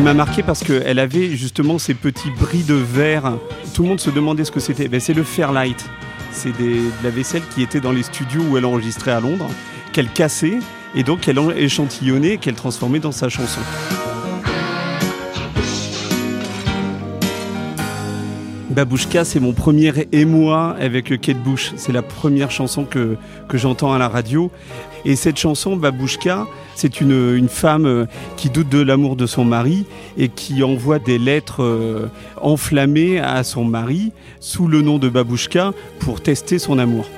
m'a 0.08 0.14
marqué 0.14 0.42
parce 0.42 0.64
qu'elle 0.64 1.00
avait 1.00 1.36
justement 1.36 1.78
ces 1.78 1.94
petits 1.94 2.32
bris 2.32 2.64
de 2.64 2.76
verre. 2.76 3.34
Tout 3.74 3.84
le 3.84 3.90
monde 3.90 4.00
se 4.00 4.10
demandait 4.10 4.46
ce 4.46 4.52
que 4.52 4.62
c'était. 4.62 4.88
Ben, 4.88 5.02
c'est 5.02 5.14
le 5.14 5.24
Fairlight. 5.24 5.86
C'est 6.32 6.58
de 6.58 6.80
la 7.04 7.10
vaisselle 7.10 7.42
qui 7.54 7.62
était 7.62 7.82
dans 7.82 7.92
les 7.92 8.04
studios 8.04 8.42
où 8.50 8.58
elle 8.58 8.64
enregistrait 8.64 9.12
à 9.12 9.20
Londres, 9.20 9.50
qu'elle 9.92 10.08
cassait 10.08 10.60
et 10.96 11.04
donc 11.04 11.20
qu'elle 11.20 11.38
échantillonnait 11.58 12.36
et 12.36 12.38
qu'elle 12.38 12.56
transformait 12.56 13.00
dans 13.00 13.12
sa 13.12 13.28
chanson. 13.28 13.60
Babouchka, 18.77 19.25
c'est 19.25 19.39
mon 19.39 19.53
premier 19.53 19.91
émoi 20.12 20.75
avec 20.79 21.19
Kate 21.19 21.41
Bush. 21.41 21.74
C'est 21.77 21.91
la 21.91 22.03
première 22.03 22.51
chanson 22.51 22.86
que, 22.86 23.17
j'entends 23.51 23.91
à 23.91 23.98
la 23.98 24.07
radio. 24.07 24.51
Et 25.03 25.15
cette 25.15 25.38
chanson, 25.38 25.75
Babouchka, 25.75 26.46
c'est 26.75 27.01
une, 27.01 27.34
une, 27.36 27.50
femme 27.50 27.88
euh, 27.88 28.05
qui 28.36 28.51
doute 28.51 28.69
de 28.69 28.79
l'amour 28.79 29.15
de 29.15 29.25
son 29.25 29.46
mari 29.46 29.88
et 30.15 30.29
qui 30.29 30.62
envoie 30.62 31.00
des 31.00 31.17
lettres 31.17 31.63
euh, 31.63 32.12
enflammées 32.39 33.17
à 33.17 33.43
son 33.43 33.65
mari 33.65 34.12
sous 34.39 34.67
le 34.67 34.84
nom 34.84 35.00
de 35.00 35.10
Babouchka 35.10 35.74
pour 35.98 36.22
tester 36.22 36.60
son 36.60 36.77
amour. 36.77 37.10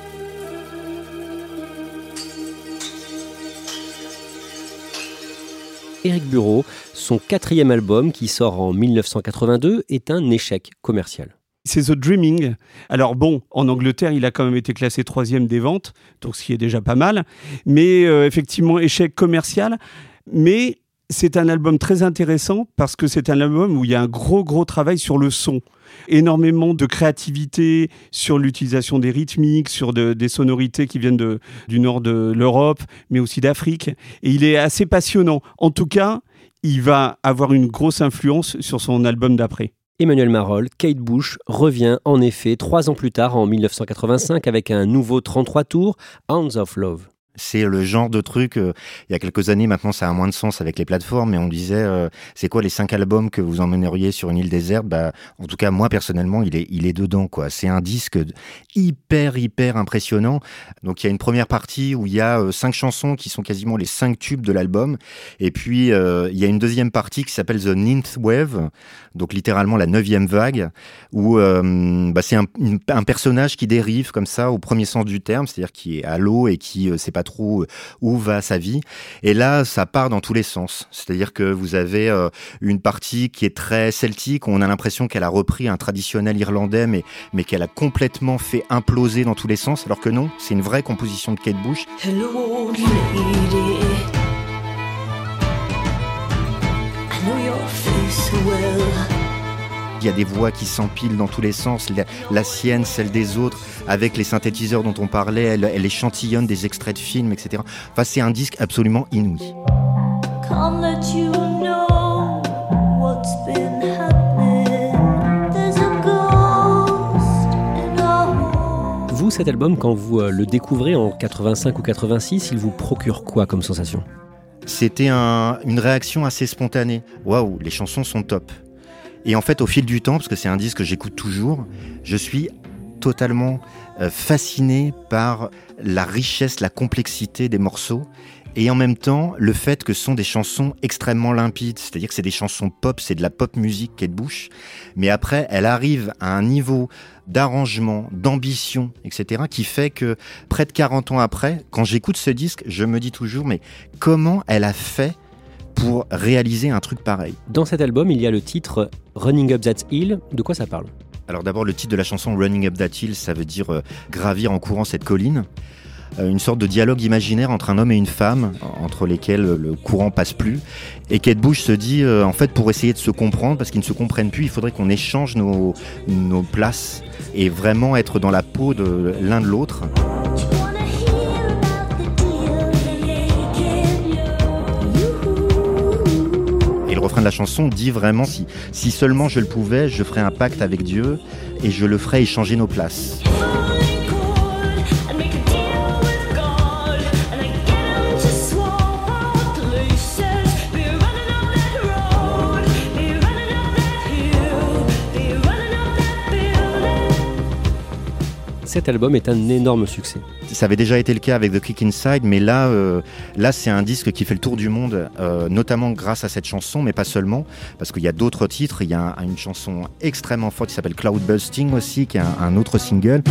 Eric 6.06 6.24
Bureau, 6.24 6.64
son 6.94 7.18
quatrième 7.18 7.72
album 7.72 8.14
qui 8.14 8.30
sort 8.30 8.62
en 8.62 8.72
1982 8.72 9.84
est 9.90 10.10
un 10.10 10.30
échec 10.30 10.70
commercial. 10.82 11.36
C'est 11.70 11.84
The 11.84 11.92
Dreaming. 11.92 12.56
Alors 12.90 13.16
bon, 13.16 13.44
en 13.52 13.70
Angleterre, 13.70 14.12
il 14.12 14.26
a 14.26 14.32
quand 14.32 14.44
même 14.44 14.56
été 14.56 14.74
classé 14.74 15.04
troisième 15.04 15.46
des 15.46 15.60
ventes, 15.60 15.94
donc 16.20 16.36
ce 16.36 16.44
qui 16.44 16.52
est 16.52 16.58
déjà 16.58 16.82
pas 16.82 16.96
mal. 16.96 17.26
Mais 17.68 18.06
euh, 18.06 18.26
effectivement, 18.26 18.80
échec 18.80 19.14
commercial. 19.14 19.78
Mais 20.34 20.80
c'est 21.12 21.38
un 21.38 21.48
album 21.48 21.78
très 21.78 22.02
intéressant 22.02 22.68
parce 22.76 22.96
que 22.96 23.06
c'est 23.06 23.30
un 23.30 23.40
album 23.40 23.78
où 23.78 23.86
il 23.86 23.92
y 23.92 23.94
a 23.94 24.02
un 24.02 24.08
gros, 24.08 24.44
gros 24.44 24.66
travail 24.66 24.98
sur 24.98 25.20
le 25.20 25.30
son. 25.30 25.62
Énormément 26.08 26.74
de 26.74 26.88
créativité 26.88 27.92
sur 28.10 28.40
l'utilisation 28.40 28.98
des 28.98 29.12
rythmiques, 29.12 29.70
sur 29.70 29.94
des 29.94 30.28
sonorités 30.28 30.88
qui 30.88 30.98
viennent 30.98 31.38
du 31.68 31.80
nord 31.80 32.02
de 32.02 32.34
l'Europe, 32.36 32.82
mais 33.12 33.20
aussi 33.20 33.42
d'Afrique. 33.42 33.90
Et 34.24 34.32
il 34.32 34.44
est 34.44 34.58
assez 34.58 34.88
passionnant. 34.88 35.42
En 35.60 35.70
tout 35.70 35.86
cas, 35.86 36.22
il 36.64 36.82
va 36.82 37.20
avoir 37.22 37.54
une 37.54 37.68
grosse 37.68 38.02
influence 38.02 38.60
sur 38.60 38.82
son 38.82 39.06
album 39.06 39.36
d'après. 39.36 39.74
Emmanuel 40.02 40.30
Marol, 40.30 40.70
Kate 40.78 40.96
Bush 40.96 41.38
revient 41.46 41.98
en 42.06 42.22
effet 42.22 42.56
trois 42.56 42.90
ans 42.90 42.94
plus 42.94 43.12
tard, 43.12 43.36
en 43.36 43.46
1985, 43.46 44.48
avec 44.48 44.72
un 44.72 44.86
nouveau 44.86 45.20
33 45.20 45.66
tours, 45.66 45.98
Hands 46.30 46.56
of 46.56 46.78
Love. 46.78 47.10
C'est 47.40 47.64
le 47.64 47.84
genre 47.84 48.10
de 48.10 48.22
truc, 48.22 48.58
euh, 48.58 48.74
il 49.10 49.14
y 49.14 49.16
a 49.16 49.20
quelques 49.20 49.50
années 49.50 49.66
maintenant 49.66 49.92
ça 49.92 50.10
a 50.10 50.14
moins 50.14 50.28
de 50.28 50.34
sens 50.34 50.62
avec 50.62 50.78
les 50.78 50.86
plateformes, 50.86 51.32
mais 51.32 51.38
on 51.38 51.48
disait 51.48 51.76
euh, 51.76 52.10
c'est 52.36 52.50
quoi 52.50 52.62
les 52.62 52.70
cinq 52.70 52.94
albums 52.94 53.30
que 53.30 53.42
vous 53.42 53.62
emmèneriez 53.62 54.12
sur 54.12 54.30
une 54.30 54.38
île 54.38 54.50
déserte? 54.50 54.86
Bah, 54.86 55.14
En 55.40 55.46
tout 55.46 55.56
cas 55.56 55.72
moi 55.72 55.90
personnellement 55.90 56.44
il 56.44 56.56
est, 56.56 56.68
il 56.70 56.86
est 56.86 56.94
dedans. 56.94 57.28
quoi. 57.28 57.50
C'est 57.50 57.68
un 57.68 57.82
disque 57.82 58.20
hyper 58.76 59.38
hyper 59.38 59.78
impressionnant. 59.78 60.42
Donc 60.84 61.02
il 61.02 61.08
y 61.08 61.10
a 61.10 61.12
une 61.12 61.18
première 61.18 61.48
partie 61.48 61.96
où 61.96 62.06
il 62.06 62.14
y 62.14 62.22
a 62.22 62.40
euh, 62.40 62.52
cinq 62.52 62.74
chansons 62.74 63.16
qui 63.16 63.30
sont 63.30 63.42
quasiment 63.42 63.78
les 63.78 63.86
cinq 63.86 64.20
tubes 64.20 64.46
de 64.46 64.52
l'album. 64.52 64.98
Et 65.40 65.52
puis 65.52 65.88
il 65.88 66.38
y 66.38 66.46
a 66.46 66.48
une 66.48 66.60
deuxième 66.60 66.92
partie 66.92 67.24
qui 67.24 67.34
s'appelle 67.34 67.62
The 67.62 67.68
Ninth 67.68 68.18
Wave, 68.20 68.70
donc 69.16 69.34
littéralement 69.34 69.78
la 69.78 69.86
neuvième 69.86 70.28
vague, 70.28 70.70
où 71.14 71.38
bah, 71.38 72.22
c'est 72.22 72.36
un, 72.36 72.46
un, 72.90 73.04
personnage 73.04 73.56
qui 73.56 73.68
dérive 73.68 74.12
comme 74.12 74.26
ça 74.26 74.52
au 74.52 74.60
premier 74.60 74.86
sens 74.86 75.06
du 75.06 75.22
terme, 75.22 75.48
c'est-à-dire 75.48 75.72
qui 75.72 76.00
est 76.00 76.04
à 76.04 76.18
l'eau 76.18 76.48
et 76.48 76.58
qui 76.58 76.92
c'est 76.98 77.12
pas 77.12 77.24
où 77.40 78.18
va 78.18 78.42
sa 78.42 78.58
vie. 78.58 78.82
Et 79.24 79.34
là, 79.34 79.66
ça 79.66 79.86
part 79.86 80.10
dans 80.10 80.22
tous 80.22 80.34
les 80.34 80.44
sens. 80.44 80.88
C'est-à-dire 80.92 81.34
que 81.34 81.44
vous 81.44 81.76
avez 81.76 82.10
euh, 82.10 82.30
une 82.62 82.80
partie 82.80 83.30
qui 83.30 83.46
est 83.46 83.56
très 83.56 83.92
celtique, 83.92 84.48
on 84.48 84.62
a 84.62 84.68
l'impression 84.68 85.08
qu'elle 85.08 85.24
a 85.24 85.30
repris 85.30 85.68
un 85.68 85.78
traditionnel 85.78 86.38
irlandais, 86.38 86.88
mais, 86.88 87.04
mais 87.34 87.44
qu'elle 87.44 87.64
a 87.64 87.68
complètement 87.68 88.38
fait 88.38 88.64
imploser 88.70 89.24
dans 89.24 89.36
tous 89.36 89.48
les 89.48 89.56
sens, 89.56 89.86
alors 89.86 90.00
que 90.00 90.10
non, 90.10 90.30
c'est 90.38 90.54
une 90.54 90.62
vraie 90.62 90.84
composition 90.84 91.34
de 91.34 91.40
Kate 91.40 91.62
Bush. 91.64 91.86
Hello, 92.04 92.72
lady. 92.72 93.80
I 97.12 97.22
know 97.26 97.38
your 97.38 97.68
face 97.68 98.32
well. 98.46 99.29
Il 100.02 100.06
y 100.06 100.10
a 100.10 100.14
des 100.14 100.24
voix 100.24 100.52
qui 100.52 100.66
s'empilent 100.66 101.18
dans 101.18 101.28
tous 101.28 101.42
les 101.42 101.52
sens, 101.52 101.88
la, 102.32 102.44
sienne, 102.44 102.86
celle 102.86 103.12
des 103.12 103.38
autres, 103.38 103.60
avec 103.86 104.16
les 104.16 104.24
synthétiseurs 104.24 104.82
dont 104.82 104.94
on 104.98 105.08
parlait, 105.08 105.44
elle, 105.44 105.66
elle 105.66 105.86
échantillonne 105.86 106.48
des 106.48 106.66
extraits 106.66 106.96
de 106.96 107.02
films, 107.02 107.34
etc. 107.34 107.62
Enfin, 107.92 108.06
c'est 108.06 108.22
un 108.22 108.32
disque 108.32 108.56
absolument 108.60 109.08
inouï. 109.12 109.54
Vous, 119.12 119.32
cet 119.32 119.50
album, 119.50 119.78
quand 119.78 119.94
vous 119.94 120.22
euh, 120.22 120.32
le 120.32 120.46
découvrez 120.46 120.96
en 120.96 121.12
85 121.12 121.78
ou 121.78 121.82
86, 121.82 122.52
il 122.54 122.58
vous 122.58 122.72
procure 122.72 123.26
quoi 123.26 123.46
comme 123.46 123.62
sensation? 123.62 124.02
C'était 124.66 125.10
une 125.10 125.80
réaction 125.80 126.24
assez 126.26 126.48
spontanée. 126.48 127.04
Waouh, 127.26 127.60
les 127.60 127.70
chansons 127.70 128.06
sont 128.06 128.24
top. 128.24 128.52
Et 129.26 129.36
en 129.36 129.42
fait, 129.42 129.62
au 129.62 129.68
fil 129.68 129.86
du 129.86 130.02
temps, 130.02 130.18
parce 130.18 130.28
que 130.28 130.36
c'est 130.36 130.50
un 130.50 130.58
disque 130.58 130.78
que 130.78 130.84
j'écoute 130.84 131.16
toujours, 131.16 131.66
je 132.04 132.16
suis 132.16 132.50
totalement 133.00 133.60
euh, 134.02 134.10
fasciné 134.10 134.94
par 135.10 135.50
la 135.82 136.06
richesse, 136.06 136.60
la 136.60 136.70
complexité 136.70 137.50
des 137.50 137.58
morceaux 137.58 138.04
et 138.56 138.70
en 138.70 138.76
même 138.76 138.98
temps 138.98 139.34
le 139.38 139.54
fait 139.54 139.84
que 139.84 139.94
ce 139.94 140.04
sont 140.04 140.16
des 140.16 140.24
chansons 140.24 140.74
extrêmement 140.82 141.34
limpides, 141.34 141.80
c'est-à-dire 141.80 142.10
que 142.10 142.16
c'est 142.16 142.22
des 142.22 142.32
chansons 142.32 142.70
pop, 142.70 143.00
c'est 143.00 143.16
de 143.16 143.22
la 143.22 143.30
pop 143.30 143.56
musique 143.56 143.96
qu'elle 143.96 144.12
bouche, 144.12 144.50
mais 144.96 145.10
après 145.10 145.48
elle 145.50 145.66
arrive 145.66 146.14
à 146.20 146.36
un 146.36 146.44
niveau 146.44 146.90
d'arrangement, 147.28 148.08
d'ambition, 148.12 148.92
etc., 149.06 149.44
qui 149.50 149.64
fait 149.64 149.92
que 149.92 150.18
près 150.50 150.66
de 150.66 150.72
40 150.72 151.12
ans 151.12 151.20
après, 151.20 151.64
quand 151.70 151.84
j'écoute 151.84 152.18
ce 152.18 152.32
disque, 152.32 152.64
je 152.66 152.86
me 152.86 153.00
dis 153.00 153.12
toujours, 153.12 153.46
mais 153.46 153.62
comment 154.00 154.44
elle 154.48 154.64
a 154.64 154.74
fait 154.74 155.16
pour 155.76 156.06
réaliser 156.12 156.70
un 156.70 156.80
truc 156.80 157.04
pareil. 157.04 157.34
Dans 157.50 157.66
cet 157.66 157.82
album, 157.82 158.12
il 158.12 158.22
y 158.22 158.28
a 158.28 158.32
le 158.32 158.42
titre 158.42 158.90
Running 159.16 159.54
Up 159.54 159.62
That 159.62 159.86
Hill. 159.92 160.20
De 160.34 160.42
quoi 160.42 160.56
ça 160.56 160.68
parle 160.68 160.86
Alors 161.28 161.44
d'abord, 161.44 161.66
le 161.66 161.74
titre 161.74 161.92
de 161.92 161.98
la 161.98 162.04
chanson 162.04 162.36
Running 162.36 162.68
Up 162.68 162.78
That 162.78 162.90
Hill, 163.02 163.16
ça 163.16 163.34
veut 163.34 163.46
dire 163.46 163.72
euh, 163.72 163.82
gravir 164.12 164.52
en 164.52 164.60
courant 164.60 164.84
cette 164.84 165.04
colline. 165.04 165.46
Euh, 166.18 166.30
une 166.30 166.40
sorte 166.40 166.60
de 166.60 166.68
dialogue 166.68 167.02
imaginaire 167.02 167.52
entre 167.52 167.70
un 167.70 167.78
homme 167.78 167.92
et 167.92 167.96
une 167.96 168.08
femme, 168.08 168.54
entre 168.82 169.06
lesquels 169.06 169.44
le 169.44 169.74
courant 169.74 170.12
passe 170.12 170.34
plus. 170.34 170.60
Et 171.10 171.20
Kate 171.20 171.38
Bush 171.38 171.62
se 171.62 171.72
dit, 171.72 172.04
euh, 172.04 172.26
en 172.26 172.34
fait, 172.34 172.52
pour 172.52 172.70
essayer 172.70 172.94
de 172.94 172.98
se 172.98 173.12
comprendre, 173.12 173.58
parce 173.58 173.72
qu'ils 173.72 173.82
ne 173.82 173.86
se 173.86 173.94
comprennent 173.94 174.32
plus, 174.32 174.44
il 174.44 174.50
faudrait 174.50 174.72
qu'on 174.72 174.90
échange 174.90 175.36
nos, 175.36 175.74
nos 176.08 176.42
places 176.42 177.04
et 177.36 177.50
vraiment 177.50 177.96
être 177.96 178.20
dans 178.20 178.32
la 178.32 178.44
peau 178.44 178.74
de 178.74 179.14
l'un 179.22 179.42
de 179.42 179.46
l'autre. 179.46 179.84
La 187.22 187.32
chanson 187.32 187.68
dit 187.68 187.92
vraiment 187.92 188.26
si, 188.26 188.46
si 188.72 188.92
seulement 188.92 189.28
je 189.28 189.40
le 189.40 189.46
pouvais, 189.46 189.90
je 189.90 190.04
ferais 190.04 190.22
un 190.22 190.32
pacte 190.32 190.62
avec 190.62 190.84
Dieu 190.84 191.20
et 191.64 191.72
je 191.72 191.86
le 191.86 191.98
ferais 191.98 192.22
échanger 192.22 192.56
nos 192.56 192.68
places. 192.68 193.20
cet 208.70 208.88
album 208.88 209.16
est 209.16 209.28
un 209.28 209.50
énorme 209.50 209.88
succès. 209.88 210.22
Ça 210.52 210.66
avait 210.66 210.76
déjà 210.76 210.98
été 210.98 211.14
le 211.14 211.20
cas 211.20 211.36
avec 211.36 211.52
The 211.52 211.60
Kick 211.60 211.84
Inside, 211.84 212.24
mais 212.24 212.40
là, 212.40 212.68
euh, 212.68 213.02
là 213.36 213.52
c'est 213.52 213.70
un 213.70 213.84
disque 213.84 214.12
qui 214.12 214.26
fait 214.26 214.34
le 214.34 214.40
tour 214.40 214.58
du 214.58 214.70
monde, 214.70 215.10
euh, 215.20 215.48
notamment 215.50 215.92
grâce 215.92 216.24
à 216.24 216.30
cette 216.30 216.46
chanson, 216.46 216.82
mais 216.82 216.94
pas 216.94 217.04
seulement, 217.04 217.46
parce 217.78 217.92
qu'il 217.92 218.04
y 218.04 218.08
a 218.08 218.12
d'autres 218.12 218.48
titres. 218.48 218.82
Il 218.82 218.90
y 218.90 218.94
a 218.94 219.16
une 219.24 219.38
chanson 219.38 219.84
extrêmement 220.02 220.52
forte 220.52 220.70
qui 220.70 220.76
s'appelle 220.76 220.96
Cloud 220.96 221.22
Busting 221.22 221.74
aussi, 221.74 222.08
qui 222.08 222.18
est 222.18 222.22
un, 222.22 222.58
autre 222.58 222.78
single. 222.78 223.22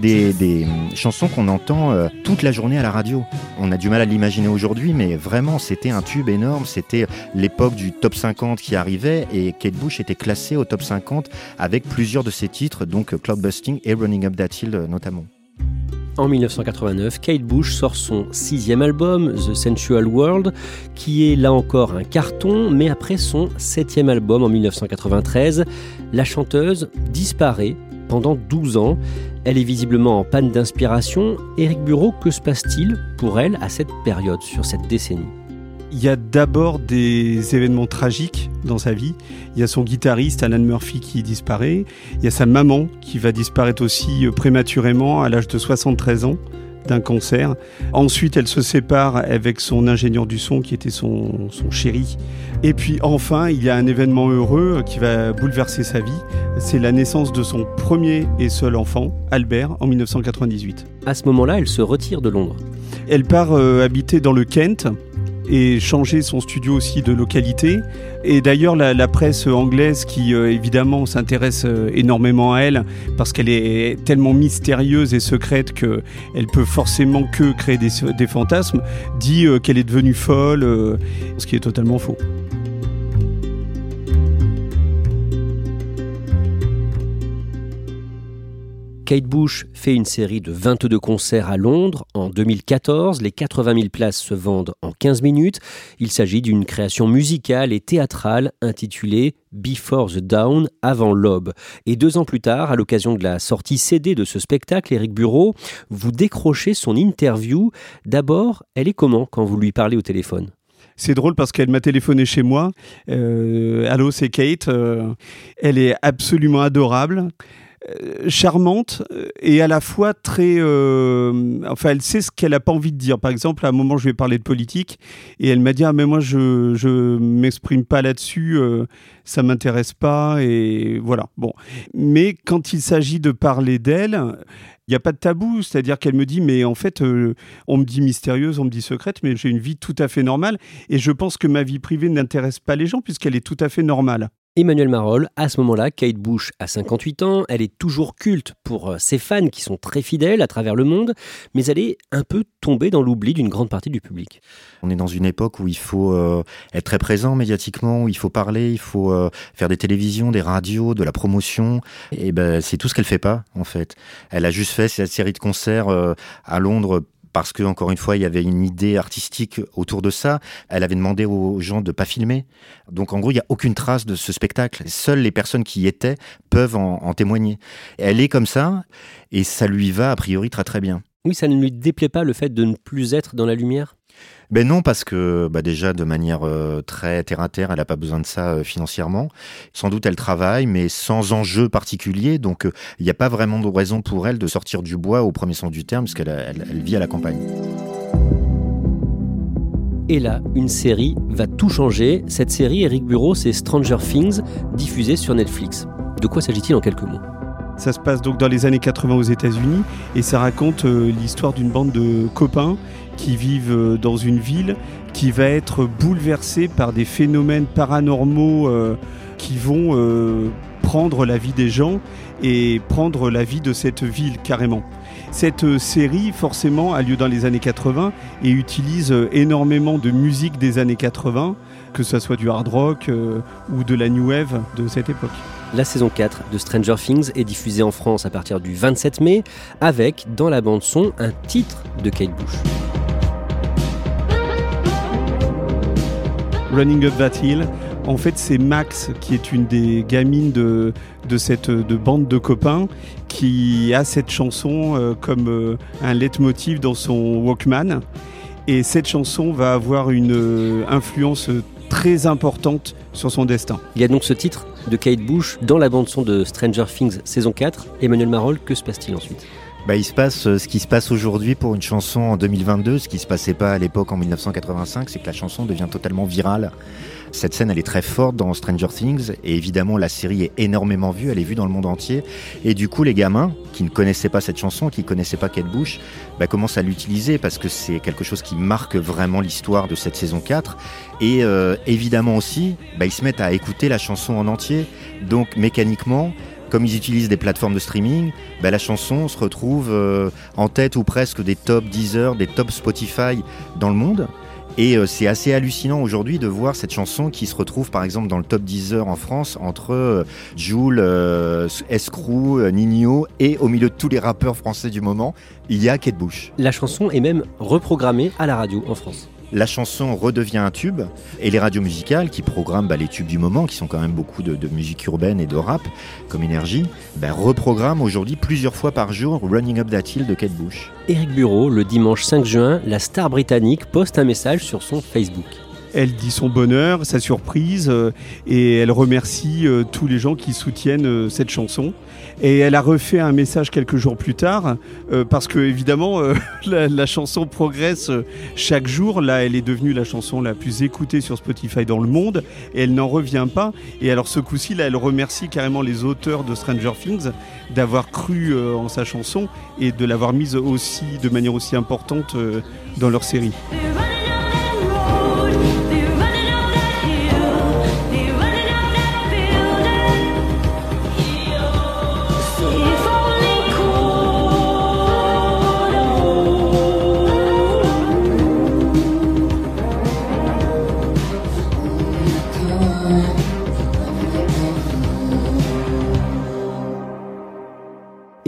Des, 0.00 0.66
chansons 0.94 1.28
qu'on 1.28 1.48
entend 1.48 1.92
euh, 1.92 2.08
toute 2.24 2.42
la 2.42 2.52
journée 2.52 2.78
à 2.78 2.82
la 2.82 2.90
radio. 2.90 3.22
On 3.58 3.70
a 3.72 3.76
du 3.76 3.88
mal 3.88 4.00
à 4.00 4.04
l'imaginer 4.04 4.48
aujourd'hui, 4.48 4.92
mais 4.92 5.16
vraiment, 5.16 5.58
c'était 5.58 5.90
un 5.90 6.02
tube 6.02 6.28
énorme. 6.28 6.64
C'était 6.66 7.06
l'époque 7.34 7.74
du 7.74 7.92
top 7.92 8.14
50 8.14 8.60
qui 8.60 8.76
arrivait 8.76 9.26
et 9.32 9.52
Kate 9.52 9.74
Bush 9.74 10.00
était 10.00 10.14
classée 10.14 10.56
au 10.56 10.64
top 10.64 10.82
50 10.82 11.30
avec 11.58 11.84
plusieurs 11.84 12.24
de 12.24 12.30
ses 12.30 12.48
titres, 12.48 12.84
donc 12.84 13.16
Cloud 13.20 13.40
Busting 13.40 13.80
et 13.84 13.94
Running 13.94 14.26
Up 14.26 14.36
That 14.36 14.48
Hill 14.62 14.86
notamment. 14.88 15.24
En 16.16 16.28
1989, 16.28 17.20
Kate 17.20 17.42
Bush 17.42 17.72
sort 17.72 17.96
son 17.96 18.26
sixième 18.32 18.82
album, 18.82 19.34
The 19.34 19.54
Sensual 19.54 20.06
World, 20.06 20.52
qui 20.94 21.32
est 21.32 21.36
là 21.36 21.52
encore 21.52 21.94
un 21.94 22.04
carton, 22.04 22.70
mais 22.70 22.90
après 22.90 23.16
son 23.16 23.48
septième 23.56 24.08
album 24.08 24.42
en 24.42 24.48
1993, 24.48 25.64
la 26.12 26.24
chanteuse 26.24 26.90
disparaît 27.10 27.76
pendant 28.10 28.34
12 28.34 28.76
ans. 28.76 28.98
Elle 29.44 29.56
est 29.56 29.64
visiblement 29.64 30.18
en 30.18 30.24
panne 30.24 30.50
d'inspiration. 30.50 31.38
Éric 31.56 31.82
Bureau, 31.84 32.12
que 32.20 32.30
se 32.30 32.40
passe-t-il 32.40 32.98
pour 33.16 33.40
elle 33.40 33.56
à 33.62 33.70
cette 33.70 33.88
période, 34.04 34.42
sur 34.42 34.66
cette 34.66 34.86
décennie? 34.88 35.30
Il 35.92 36.02
y 36.02 36.08
a 36.08 36.16
d'abord 36.16 36.78
des 36.78 37.56
événements 37.56 37.86
tragiques 37.86 38.50
dans 38.64 38.78
sa 38.78 38.92
vie. 38.92 39.14
Il 39.54 39.60
y 39.60 39.62
a 39.62 39.66
son 39.66 39.82
guitariste 39.82 40.42
Alan 40.42 40.58
Murphy 40.58 41.00
qui 41.00 41.22
disparaît. 41.22 41.84
Il 42.18 42.24
y 42.24 42.28
a 42.28 42.30
sa 42.30 42.46
maman 42.46 42.86
qui 43.00 43.18
va 43.18 43.32
disparaître 43.32 43.82
aussi 43.82 44.26
euh, 44.26 44.30
prématurément 44.30 45.22
à 45.22 45.28
l'âge 45.28 45.48
de 45.48 45.58
73 45.58 46.24
ans 46.26 46.36
d'un 46.90 47.00
cancer. 47.00 47.54
Ensuite, 47.92 48.36
elle 48.36 48.46
se 48.46 48.60
sépare 48.60 49.16
avec 49.16 49.60
son 49.60 49.88
ingénieur 49.88 50.26
du 50.26 50.38
son 50.38 50.60
qui 50.60 50.74
était 50.74 50.90
son, 50.90 51.50
son 51.50 51.70
chéri. 51.70 52.16
Et 52.62 52.74
puis 52.74 52.98
enfin, 53.02 53.48
il 53.48 53.64
y 53.64 53.70
a 53.70 53.76
un 53.76 53.86
événement 53.86 54.28
heureux 54.28 54.82
qui 54.84 54.98
va 54.98 55.32
bouleverser 55.32 55.82
sa 55.82 56.00
vie. 56.00 56.10
C'est 56.58 56.78
la 56.78 56.92
naissance 56.92 57.32
de 57.32 57.42
son 57.42 57.66
premier 57.76 58.26
et 58.38 58.50
seul 58.50 58.76
enfant, 58.76 59.14
Albert, 59.30 59.76
en 59.80 59.86
1998. 59.86 60.84
À 61.06 61.14
ce 61.14 61.24
moment-là, 61.26 61.58
elle 61.58 61.68
se 61.68 61.80
retire 61.80 62.20
de 62.20 62.28
Londres. 62.28 62.56
Elle 63.08 63.24
part 63.24 63.52
euh, 63.52 63.84
habiter 63.84 64.20
dans 64.20 64.32
le 64.32 64.44
Kent 64.44 64.86
et 65.48 65.80
changer 65.80 66.22
son 66.22 66.40
studio 66.40 66.74
aussi 66.74 67.02
de 67.02 67.12
localité. 67.12 67.78
Et 68.24 68.40
d'ailleurs, 68.40 68.76
la, 68.76 69.08
presse 69.08 69.46
anglaise 69.46 70.04
qui 70.04 70.34
euh, 70.34 70.52
évidemment 70.52 71.06
s'intéresse 71.06 71.64
euh, 71.64 71.90
énormément 71.94 72.54
à 72.54 72.60
elle 72.60 72.84
parce 73.16 73.32
qu'elle 73.32 73.48
est 73.48 73.96
tellement 74.04 74.34
mystérieuse 74.34 75.14
et 75.14 75.20
secrète 75.20 75.72
qu'elle 75.72 76.46
peut 76.52 76.64
forcément 76.64 77.24
que 77.24 77.52
créer 77.56 77.78
des, 77.78 77.90
des 78.16 78.26
fantasmes, 78.26 78.82
dit 79.18 79.46
qu'elle 79.62 79.78
est 79.78 79.84
devenue 79.84 80.14
folle, 80.14 80.98
ce 81.38 81.46
qui 81.46 81.56
est 81.56 81.60
totalement 81.60 81.98
faux. 81.98 82.16
Kate 89.10 89.24
Bush 89.24 89.66
fait 89.74 89.92
une 89.92 90.04
série 90.04 90.40
de 90.40 90.52
22 90.52 91.00
concerts 91.00 91.50
à 91.50 91.56
Londres. 91.56 92.06
En 92.14 92.28
2014, 92.28 93.22
les 93.22 93.32
80 93.32 93.74
000 93.74 93.88
places 93.88 94.18
se 94.18 94.34
vendent 94.34 94.72
en 94.82 94.92
15 94.92 95.22
minutes. 95.22 95.58
Il 95.98 96.12
s'agit 96.12 96.40
d'une 96.40 96.64
création 96.64 97.08
musicale 97.08 97.72
et 97.72 97.80
théâtrale 97.80 98.52
intitulée 98.62 99.34
Before 99.50 100.12
the 100.12 100.18
Dawn, 100.18 100.68
avant 100.80 101.12
l'aube. 101.12 101.52
Et 101.86 101.96
deux 101.96 102.18
ans 102.18 102.24
plus 102.24 102.40
tard, 102.40 102.70
à 102.70 102.76
l'occasion 102.76 103.16
de 103.16 103.24
la 103.24 103.40
sortie 103.40 103.78
CD 103.78 104.14
de 104.14 104.24
ce 104.24 104.38
spectacle, 104.38 104.94
Eric 104.94 105.12
Bureau, 105.12 105.56
vous 105.88 106.12
décrochez 106.12 106.72
son 106.72 106.94
interview. 106.94 107.72
D'abord, 108.06 108.62
elle 108.76 108.86
est 108.86 108.94
comment 108.94 109.26
quand 109.26 109.44
vous 109.44 109.56
lui 109.56 109.72
parlez 109.72 109.96
au 109.96 110.02
téléphone? 110.02 110.50
C'est 110.94 111.14
drôle 111.14 111.34
parce 111.34 111.50
qu'elle 111.50 111.70
m'a 111.70 111.80
téléphoné 111.80 112.24
chez 112.26 112.44
moi. 112.44 112.70
Euh, 113.08 113.90
allô, 113.90 114.12
c'est 114.12 114.28
Kate. 114.28 114.68
Euh, 114.68 115.14
elle 115.56 115.78
est 115.78 115.96
absolument 116.00 116.60
adorable. 116.60 117.30
Euh, 117.88 118.28
charmante 118.28 119.02
euh, 119.10 119.28
et 119.40 119.62
à 119.62 119.68
la 119.68 119.80
fois 119.80 120.12
très. 120.12 120.56
Euh, 120.58 121.60
enfin, 121.66 121.90
elle 121.90 122.02
sait 122.02 122.20
ce 122.20 122.30
qu'elle 122.30 122.50
n'a 122.50 122.60
pas 122.60 122.72
envie 122.72 122.92
de 122.92 122.98
dire. 122.98 123.18
Par 123.18 123.30
exemple, 123.30 123.64
à 123.64 123.70
un 123.70 123.72
moment, 123.72 123.96
je 123.96 124.10
ai 124.10 124.12
parlé 124.12 124.36
de 124.36 124.42
politique 124.42 124.98
et 125.38 125.48
elle 125.48 125.60
m'a 125.60 125.72
dit 125.72 125.84
Ah, 125.84 125.94
mais 125.94 126.04
moi, 126.04 126.20
je 126.20 126.36
ne 126.36 127.18
m'exprime 127.18 127.86
pas 127.86 128.02
là-dessus, 128.02 128.60
ça 129.24 129.42
m'intéresse 129.42 129.94
pas. 129.94 130.42
Et 130.42 131.00
voilà. 131.02 131.28
Bon. 131.38 131.54
Mais 131.94 132.34
quand 132.44 132.74
il 132.74 132.82
s'agit 132.82 133.18
de 133.18 133.32
parler 133.32 133.78
d'elle, 133.78 134.20
il 134.86 134.90
n'y 134.90 134.96
a 134.96 135.00
pas 135.00 135.12
de 135.12 135.18
tabou, 135.18 135.62
c'est-à-dire 135.62 135.98
qu'elle 135.98 136.14
me 136.14 136.26
dit, 136.26 136.42
mais 136.42 136.64
en 136.64 136.74
fait, 136.74 137.00
on 137.00 137.76
me 137.78 137.84
dit 137.84 138.02
mystérieuse, 138.02 138.58
on 138.58 138.64
me 138.64 138.70
dit 138.70 138.82
secrète, 138.82 139.22
mais 139.22 139.36
j'ai 139.36 139.48
une 139.48 139.58
vie 139.58 139.76
tout 139.76 139.94
à 139.98 140.08
fait 140.08 140.22
normale, 140.22 140.58
et 140.90 140.98
je 140.98 141.12
pense 141.12 141.38
que 141.38 141.46
ma 141.46 141.62
vie 141.62 141.78
privée 141.78 142.08
n'intéresse 142.08 142.58
pas 142.58 142.76
les 142.76 142.86
gens, 142.86 143.00
puisqu'elle 143.00 143.36
est 143.36 143.46
tout 143.46 143.56
à 143.60 143.68
fait 143.68 143.82
normale. 143.82 144.30
Emmanuel 144.60 144.88
Marolles, 144.88 145.30
à 145.36 145.48
ce 145.48 145.58
moment-là, 145.62 145.90
Kate 145.90 146.16
Bush 146.16 146.50
a 146.58 146.66
58 146.66 147.22
ans, 147.22 147.44
elle 147.48 147.62
est 147.62 147.78
toujours 147.78 148.14
culte 148.14 148.52
pour 148.62 148.90
euh, 148.90 148.98
ses 148.98 149.16
fans 149.16 149.48
qui 149.48 149.62
sont 149.62 149.78
très 149.78 150.02
fidèles 150.02 150.42
à 150.42 150.46
travers 150.46 150.74
le 150.74 150.84
monde, 150.84 151.14
mais 151.54 151.64
elle 151.64 151.78
est 151.78 151.96
un 152.12 152.24
peu 152.24 152.44
tombée 152.60 152.90
dans 152.90 153.00
l'oubli 153.00 153.32
d'une 153.32 153.48
grande 153.48 153.70
partie 153.70 153.88
du 153.88 154.02
public. 154.02 154.42
On 154.82 154.90
est 154.90 154.96
dans 154.96 155.06
une 155.06 155.24
époque 155.24 155.60
où 155.60 155.66
il 155.68 155.78
faut 155.78 156.12
euh, 156.12 156.42
être 156.74 156.84
très 156.84 156.98
présent 156.98 157.36
médiatiquement, 157.36 158.02
où 158.02 158.08
il 158.10 158.16
faut 158.18 158.28
parler, 158.28 158.70
il 158.70 158.78
faut 158.78 159.12
euh, 159.12 159.30
faire 159.54 159.68
des 159.68 159.78
télévisions, 159.78 160.30
des 160.30 160.42
radios, 160.42 160.92
de 160.92 161.04
la 161.04 161.12
promotion, 161.12 161.80
et 162.12 162.30
ben 162.30 162.60
c'est 162.60 162.76
tout 162.76 162.88
ce 162.88 162.92
qu'elle 162.92 163.06
fait 163.06 163.18
pas 163.18 163.44
en 163.54 163.64
fait. 163.64 163.96
Elle 164.28 164.44
a 164.44 164.50
juste 164.50 164.72
fait 164.72 164.88
cette 164.88 165.10
série 165.10 165.32
de 165.32 165.38
concerts 165.38 165.86
à 166.44 166.60
Londres 166.60 167.02
parce 167.32 167.52
que 167.52 167.62
encore 167.62 167.90
une 167.90 167.96
fois 167.96 168.16
il 168.16 168.22
y 168.22 168.24
avait 168.24 168.42
une 168.42 168.64
idée 168.64 168.96
artistique 168.96 169.60
autour 169.74 170.02
de 170.02 170.10
ça. 170.10 170.40
Elle 170.68 170.82
avait 170.82 170.94
demandé 170.94 171.24
aux 171.24 171.60
gens 171.60 171.80
de 171.80 171.92
pas 171.92 172.04
filmer. 172.04 172.46
Donc 172.90 173.12
en 173.12 173.20
gros 173.20 173.30
il 173.30 173.34
n'y 173.34 173.40
a 173.40 173.46
aucune 173.48 173.74
trace 173.74 174.06
de 174.06 174.14
ce 174.14 174.32
spectacle. 174.32 174.82
Seules 174.86 175.20
les 175.20 175.30
personnes 175.30 175.64
qui 175.64 175.82
y 175.82 175.86
étaient 175.86 176.16
peuvent 176.50 176.76
en, 176.76 177.02
en 177.02 177.14
témoigner. 177.14 177.58
Elle 177.98 178.20
est 178.20 178.28
comme 178.28 178.46
ça 178.46 178.84
et 179.32 179.44
ça 179.44 179.66
lui 179.66 179.90
va 179.90 180.10
a 180.10 180.16
priori 180.16 180.50
très 180.50 180.64
très 180.64 180.80
bien. 180.80 181.02
Oui, 181.26 181.34
ça 181.34 181.48
ne 181.48 181.60
lui 181.60 181.70
déplaît 181.70 182.08
pas 182.08 182.24
le 182.24 182.32
fait 182.32 182.48
de 182.48 182.64
ne 182.64 182.74
plus 182.74 183.12
être 183.12 183.34
dans 183.34 183.44
la 183.44 183.54
lumière? 183.54 183.96
Ben 184.50 184.66
non, 184.66 184.82
parce 184.82 185.04
que 185.04 185.48
bah 185.48 185.62
déjà 185.62 185.92
de 185.92 186.02
manière 186.02 186.44
euh, 186.44 186.82
très 186.82 187.22
terre 187.22 187.40
à 187.40 187.48
terre, 187.48 187.70
elle 187.70 187.76
n'a 187.76 187.84
pas 187.84 187.94
besoin 187.94 188.18
de 188.18 188.26
ça 188.26 188.54
euh, 188.54 188.64
financièrement. 188.64 189.28
Sans 189.72 189.90
doute 189.90 190.06
elle 190.06 190.16
travaille, 190.16 190.66
mais 190.66 190.88
sans 190.88 191.32
enjeu 191.32 191.68
particulier, 191.68 192.38
donc 192.38 192.66
euh, 192.66 192.72
il 192.98 193.04
n'y 193.04 193.10
a 193.10 193.14
pas 193.14 193.28
vraiment 193.28 193.60
de 193.60 193.68
raison 193.68 194.02
pour 194.02 194.26
elle 194.26 194.38
de 194.38 194.46
sortir 194.48 194.82
du 194.82 194.96
bois 194.96 195.22
au 195.22 195.30
premier 195.30 195.54
sens 195.54 195.70
du 195.70 195.84
terme, 195.84 196.04
parce 196.04 196.14
qu'elle 196.14 196.28
elle, 196.28 196.82
vit 196.82 196.96
à 196.96 196.98
la 196.98 197.06
campagne. 197.06 197.38
Et 200.08 200.18
là, 200.18 200.40
une 200.56 200.68
série 200.68 201.14
va 201.28 201.46
tout 201.46 201.68
changer. 201.68 202.24
Cette 202.26 202.50
série, 202.50 202.82
Eric 202.82 203.04
Bureau, 203.04 203.36
c'est 203.36 203.52
Stranger 203.52 203.98
Things, 204.00 204.40
diffusée 204.74 205.14
sur 205.14 205.36
Netflix. 205.36 205.86
De 206.20 206.26
quoi 206.26 206.42
s'agit-il 206.42 206.74
en 206.74 206.80
quelques 206.80 207.02
mots? 207.02 207.20
Ça 207.80 207.92
se 207.94 207.98
passe 207.98 208.20
donc 208.20 208.38
dans 208.38 208.48
les 208.48 208.66
années 208.66 208.78
80 208.78 209.14
aux 209.14 209.22
États-Unis 209.22 209.82
et 210.14 210.22
ça 210.22 210.38
raconte 210.38 210.84
l'histoire 210.84 211.54
d'une 211.54 211.70
bande 211.70 211.92
de 211.92 212.28
copains 212.34 212.76
qui 213.16 213.36
vivent 213.36 213.72
euh, 213.72 213.96
dans 213.96 214.16
une 214.16 214.38
ville 214.38 214.76
qui 215.12 215.30
va 215.30 215.44
être 215.44 215.84
bouleversée 215.86 216.68
par 216.68 216.92
des 216.92 217.04
phénomènes 217.04 217.66
paranormaux 217.66 218.68
euh, 218.68 218.96
qui 219.38 219.56
vont 219.56 219.90
euh, 219.92 220.48
prendre 220.82 221.24
la 221.24 221.38
vie 221.38 221.52
des 221.52 221.68
gens 221.68 222.00
et 222.42 222.80
prendre 222.88 223.30
la 223.30 223.44
vie 223.44 223.60
de 223.60 223.72
cette 223.72 224.02
ville 224.02 224.38
carrément. 224.42 224.82
Cette 225.30 225.78
série, 225.78 226.32
forcément, 226.32 226.94
a 226.94 227.02
lieu 227.02 227.16
dans 227.16 227.28
les 227.28 227.44
années 227.44 227.60
80 227.60 228.12
et 228.42 228.50
utilise 228.50 229.14
énormément 229.32 229.98
de 229.98 230.10
musique 230.10 230.58
des 230.58 230.78
années 230.78 230.96
80, 230.96 231.56
que 231.92 232.02
ce 232.02 232.18
soit 232.18 232.36
du 232.36 232.50
hard 232.50 232.68
rock 232.68 233.10
ou 233.72 233.84
de 233.84 233.94
la 233.94 234.08
new 234.08 234.30
wave 234.30 234.60
de 234.76 234.88
cette 234.88 235.08
époque. 235.08 235.30
La 235.72 235.84
saison 235.84 236.08
4 236.08 236.42
de 236.52 236.58
Stranger 236.58 236.96
Things 236.96 237.30
est 237.36 237.44
diffusée 237.44 237.84
en 237.84 237.92
France 237.92 238.26
à 238.26 238.30
partir 238.30 238.58
du 238.58 238.74
27 238.74 239.20
mai, 239.20 239.44
avec, 239.80 240.26
dans 240.34 240.48
la 240.50 240.60
bande-son, 240.60 241.12
un 241.18 241.30
titre 241.46 241.84
de 242.02 242.10
Kate 242.10 242.30
Bush. 242.30 242.56
Running 246.72 247.04
Up 247.04 247.12
That 247.18 247.44
Hill. 247.44 247.68
En 248.08 248.16
fait, 248.16 248.36
c'est 248.36 248.58
Max 248.58 249.10
qui 249.20 249.34
est 249.34 249.52
une 249.52 249.66
des 249.66 250.04
gamines 250.08 250.50
de, 250.50 250.92
de 251.28 251.38
cette 251.38 251.70
de 251.70 251.96
bande 251.96 252.26
de 252.26 252.38
copains 252.38 252.88
qui 253.28 253.94
a 253.94 254.02
cette 254.02 254.30
chanson 254.30 254.96
euh, 254.96 255.14
comme 255.14 255.48
euh, 255.48 255.76
un 256.02 256.14
leitmotiv 256.14 256.80
dans 256.80 256.94
son 256.94 257.36
Walkman. 257.44 258.00
Et 258.66 258.82
cette 258.82 259.06
chanson 259.06 259.52
va 259.52 259.74
avoir 259.74 260.10
une 260.10 260.32
euh, 260.32 260.84
influence 260.88 261.48
très 261.88 262.26
importante 262.26 262.96
sur 263.12 263.30
son 263.30 263.44
destin. 263.44 263.78
Il 263.94 264.02
y 264.02 264.04
a 264.04 264.08
donc 264.08 264.24
ce 264.24 264.32
titre 264.32 264.66
de 264.88 264.96
Kate 264.96 265.20
Bush 265.20 265.58
dans 265.62 265.78
la 265.78 265.88
bande-son 265.88 266.22
de 266.22 266.44
Stranger 266.44 266.84
Things 266.86 267.18
saison 267.24 267.52
4. 267.52 267.86
Emmanuel 268.00 268.28
Marol, 268.28 268.58
que 268.58 268.74
se 268.74 268.82
passe-t-il 268.82 269.14
ensuite? 269.16 269.46
Bah, 269.86 269.96
il 269.96 270.04
se 270.04 270.12
passe 270.12 270.46
euh, 270.46 270.58
ce 270.58 270.68
qui 270.68 270.78
se 270.78 270.86
passe 270.86 271.10
aujourd'hui 271.10 271.54
pour 271.54 271.74
une 271.74 271.82
chanson 271.82 272.20
en 272.20 272.36
2022, 272.36 272.98
ce 272.98 273.08
qui 273.08 273.18
se 273.18 273.26
passait 273.26 273.54
pas 273.54 273.72
à 273.72 273.78
l'époque 273.78 274.12
en 274.12 274.16
1985, 274.16 275.08
c'est 275.08 275.20
que 275.20 275.26
la 275.26 275.32
chanson 275.32 275.64
devient 275.64 275.88
totalement 275.90 276.24
virale. 276.24 276.70
Cette 277.32 277.54
scène, 277.54 277.70
elle 277.70 277.78
est 277.78 277.86
très 277.86 278.02
forte 278.02 278.34
dans 278.34 278.52
Stranger 278.54 278.88
Things, 278.88 279.32
et 279.44 279.56
évidemment, 279.56 279.96
la 279.96 280.08
série 280.08 280.42
est 280.42 280.52
énormément 280.58 281.12
vue, 281.12 281.30
elle 281.30 281.38
est 281.38 281.44
vue 281.44 281.54
dans 281.54 281.64
le 281.64 281.70
monde 281.70 281.86
entier. 281.86 282.24
Et 282.64 282.74
du 282.74 282.88
coup, 282.88 283.04
les 283.04 283.14
gamins 283.14 283.52
qui 283.72 283.84
ne 283.84 283.88
connaissaient 283.88 284.28
pas 284.28 284.40
cette 284.40 284.58
chanson, 284.58 284.90
qui 284.90 285.02
ne 285.02 285.06
connaissaient 285.06 285.36
pas 285.36 285.48
Kate 285.48 285.70
Bush, 285.70 286.00
bah, 286.38 286.46
commencent 286.48 286.76
à 286.76 286.82
l'utiliser 286.82 287.38
parce 287.38 287.58
que 287.58 287.68
c'est 287.68 288.00
quelque 288.00 288.24
chose 288.24 288.42
qui 288.42 288.56
marque 288.56 288.96
vraiment 288.96 289.40
l'histoire 289.40 289.86
de 289.86 289.94
cette 289.94 290.16
saison 290.16 290.40
4. 290.40 290.76
Et 291.20 291.44
euh, 291.44 291.76
évidemment 291.86 292.36
aussi, 292.36 292.74
bah, 292.98 293.06
ils 293.06 293.12
se 293.12 293.22
mettent 293.22 293.40
à 293.40 293.52
écouter 293.52 293.88
la 293.88 293.98
chanson 293.98 294.34
en 294.34 294.48
entier. 294.48 294.86
Donc, 295.22 295.56
mécaniquement, 295.56 296.32
comme 296.70 296.86
ils 296.86 296.96
utilisent 296.96 297.28
des 297.28 297.36
plateformes 297.36 297.74
de 297.74 297.78
streaming, 297.78 298.32
bah, 298.62 298.70
la 298.70 298.78
chanson 298.78 299.28
se 299.28 299.36
retrouve 299.36 299.88
euh, 299.90 300.30
en 300.56 300.68
tête 300.68 300.96
ou 300.96 301.04
presque 301.04 301.42
des 301.42 301.56
top 301.56 301.84
Deezer, 301.84 302.36
des 302.36 302.46
top 302.46 302.70
Spotify 302.70 303.42
dans 303.78 303.90
le 303.90 303.96
monde. 303.96 304.28
Et 304.78 304.96
euh, 304.96 305.04
c'est 305.04 305.26
assez 305.26 305.52
hallucinant 305.52 306.00
aujourd'hui 306.00 306.38
de 306.38 306.46
voir 306.46 306.76
cette 306.76 306.92
chanson 306.92 307.28
qui 307.28 307.46
se 307.46 307.56
retrouve 307.56 307.90
par 307.90 308.04
exemple 308.04 308.28
dans 308.28 308.38
le 308.38 308.44
top 308.44 308.62
Deezer 308.62 309.08
en 309.08 309.16
France 309.16 309.58
entre 309.60 309.92
euh, 309.92 310.24
Joule, 310.56 311.00
Escrew, 311.88 312.70
Nino 312.70 313.26
et 313.40 313.58
au 313.58 313.68
milieu 313.68 313.88
de 313.88 313.94
tous 313.94 314.08
les 314.08 314.20
rappeurs 314.20 314.56
français 314.56 314.90
du 314.90 315.00
moment, 315.00 315.34
il 315.68 315.82
y 315.82 315.88
a 315.88 315.98
Kate 315.98 316.16
Bush. 316.16 316.52
La 316.56 316.70
chanson 316.70 317.10
est 317.10 317.20
même 317.20 317.42
reprogrammée 317.58 318.30
à 318.38 318.46
la 318.46 318.56
radio 318.56 318.84
en 318.88 318.94
France 318.94 319.28
la 319.52 319.66
chanson 319.66 320.14
redevient 320.16 320.58
un 320.58 320.70
tube 320.70 321.02
et 321.40 321.50
les 321.50 321.58
radios 321.58 321.82
musicales 321.82 322.30
qui 322.30 322.42
programment 322.42 322.88
bah, 322.88 322.96
les 322.96 323.08
tubes 323.08 323.26
du 323.26 323.38
moment, 323.38 323.66
qui 323.66 323.76
sont 323.76 323.86
quand 323.86 324.00
même 324.00 324.12
beaucoup 324.12 324.42
de, 324.42 324.68
musique 324.68 325.04
urbaine 325.06 325.40
et 325.40 325.46
de 325.46 325.56
rap 325.56 325.82
comme 326.28 326.42
énergie, 326.42 326.86
bah, 327.16 327.32
reprogramment 327.32 328.04
aujourd'hui 328.04 328.36
plusieurs 328.36 328.76
fois 328.76 328.92
par 328.92 329.12
jour 329.12 329.40
Running 329.42 329.80
Up 329.80 329.90
That 329.90 330.02
Hill 330.14 330.26
de 330.26 330.34
Kate 330.34 330.52
Bush. 330.52 330.90
Eric 331.08 331.30
Bureau, 331.30 331.68
le 331.68 331.84
dimanche 331.84 332.22
5 332.22 332.44
juin, 332.44 332.80
la 332.86 332.98
star 332.98 333.30
britannique 333.30 333.86
poste 333.86 334.18
un 334.18 334.24
message 334.24 334.64
sur 334.64 334.82
son 334.82 335.00
Facebook. 335.00 335.46
Elle 335.94 336.14
dit 336.14 336.30
son 336.30 336.48
bonheur, 336.48 337.04
sa 337.04 337.20
surprise, 337.20 337.92
et 338.46 338.76
elle 338.78 338.90
remercie 338.90 339.66
tous 339.92 340.06
les 340.06 340.18
gens 340.18 340.34
qui 340.34 340.52
soutiennent 340.52 341.28
cette 341.28 341.50
chanson. 341.50 341.92
Et 342.42 342.58
elle 342.58 342.74
a 342.74 342.80
refait 342.80 343.18
un 343.18 343.32
message 343.32 343.70
quelques 343.70 343.96
jours 343.96 344.16
plus 344.16 344.34
tard, 344.34 344.76
parce 345.28 345.48
que 345.48 345.58
évidemment, 345.58 346.20
la, 346.66 346.88
la, 346.88 347.06
chanson 347.06 347.46
progresse 347.46 348.10
chaque 348.56 348.86
jour. 348.86 349.20
Là, 349.20 349.44
elle 349.44 349.56
est 349.56 349.62
devenue 349.62 349.92
la 349.92 350.04
chanson 350.04 350.40
la 350.40 350.54
plus 350.54 350.82
écoutée 350.82 351.20
sur 351.20 351.36
Spotify 351.36 351.84
dans 351.84 351.98
le 351.98 352.08
monde, 352.08 352.44
et 352.74 352.82
elle 352.82 352.94
n'en 352.94 353.08
revient 353.08 353.46
pas. 353.52 353.72
Et 354.00 354.10
alors 354.10 354.28
ce 354.28 354.40
coup-ci, 354.40 354.74
là, 354.74 354.86
elle 354.86 354.96
remercie 354.96 355.48
carrément 355.48 355.82
les 355.82 356.04
auteurs 356.04 356.44
de 356.44 356.54
Stranger 356.54 356.92
Things 356.98 357.30
d'avoir 357.74 358.10
cru 358.10 358.54
en 358.74 358.88
sa 358.88 359.04
chanson 359.04 359.48
et 359.80 359.92
de 359.92 360.04
l'avoir 360.04 360.32
mise 360.32 360.56
aussi 360.56 361.04
de 361.22 361.28
manière 361.28 361.54
aussi 361.54 361.76
importante 361.76 362.36
dans 362.98 363.10
leur 363.10 363.24
série. 363.24 363.52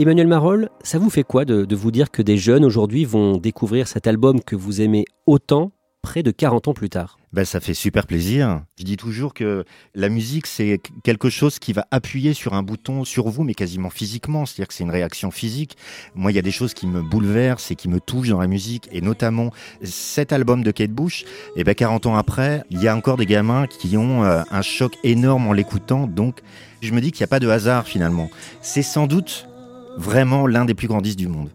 Emmanuel 0.03 0.27
Marolles, 0.27 0.69
ça 0.83 0.99
vous 0.99 1.09
fait 1.09 1.23
quoi 1.23 1.45
de, 1.45 1.75
vous 1.75 1.89
dire 1.89 2.11
que 2.11 2.21
des 2.21 2.35
jeunes 2.35 2.65
aujourd'hui 2.65 3.05
vont 3.05 3.37
découvrir 3.37 3.87
cet 3.87 4.05
album 4.05 4.41
que 4.41 4.57
vous 4.57 4.81
aimez 4.81 5.05
autant 5.27 5.71
près 6.01 6.23
de 6.23 6.31
40 6.31 6.67
ans 6.67 6.73
plus 6.73 6.89
tard? 6.89 7.17
Ben, 7.31 7.45
ça 7.45 7.61
fait 7.61 7.73
super 7.73 8.05
plaisir. 8.05 8.65
Je 8.77 8.83
dis 8.83 8.97
toujours 8.97 9.33
que 9.33 9.63
la 9.95 10.09
musique, 10.09 10.45
c'est 10.45 10.81
quelque 11.05 11.29
chose 11.29 11.57
qui 11.57 11.71
va 11.71 11.87
appuyer 11.89 12.33
sur 12.33 12.53
un 12.53 12.63
bouton 12.63 13.05
sur 13.05 13.29
vous, 13.29 13.43
mais 13.43 13.53
quasiment 13.53 13.89
physiquement. 13.89 14.45
C'est-à-dire 14.45 14.67
que 14.67 14.73
c'est 14.73 14.83
une 14.83 14.91
réaction 14.91 15.31
physique. 15.31 15.77
Moi, 16.15 16.33
il 16.33 16.35
y 16.35 16.39
a 16.39 16.41
des 16.41 16.51
choses 16.51 16.73
qui 16.73 16.85
me 16.85 17.01
bouleversent 17.01 17.71
et 17.71 17.75
qui 17.75 17.87
me 17.87 18.01
touchent 18.01 18.27
dans 18.27 18.41
la 18.41 18.47
musique, 18.47 18.89
et 18.91 18.99
notamment 18.99 19.51
cet 19.83 20.33
album 20.33 20.63
de 20.63 20.71
Kate 20.71 20.91
Bush. 20.91 21.23
Et 21.55 21.63
ben, 21.63 21.75
40 21.75 22.07
ans 22.07 22.17
après, 22.17 22.65
il 22.71 22.83
y 22.83 22.89
a 22.89 22.95
encore 22.95 23.15
des 23.15 23.25
gamins 23.25 23.67
qui 23.67 23.95
ont 23.95 24.25
euh, 24.25 24.41
un 24.51 24.61
choc 24.61 24.97
énorme 25.05 25.47
en 25.47 25.53
l'écoutant. 25.53 26.07
Donc, 26.07 26.41
je 26.81 26.91
me 26.91 26.99
dis 26.99 27.13
qu'il 27.13 27.21
n'y 27.21 27.25
a 27.25 27.27
pas 27.27 27.39
de 27.39 27.47
hasard 27.47 27.87
finalement. 27.87 28.29
C'est 28.61 28.83
sans 28.83 29.07
doute 29.07 29.47
vraiment 29.97 30.47
l'un 30.47 30.65
des 30.65 30.73
plus 30.73 30.87
grands 30.87 31.01
disques 31.01 31.17
du 31.17 31.27
monde. 31.27 31.49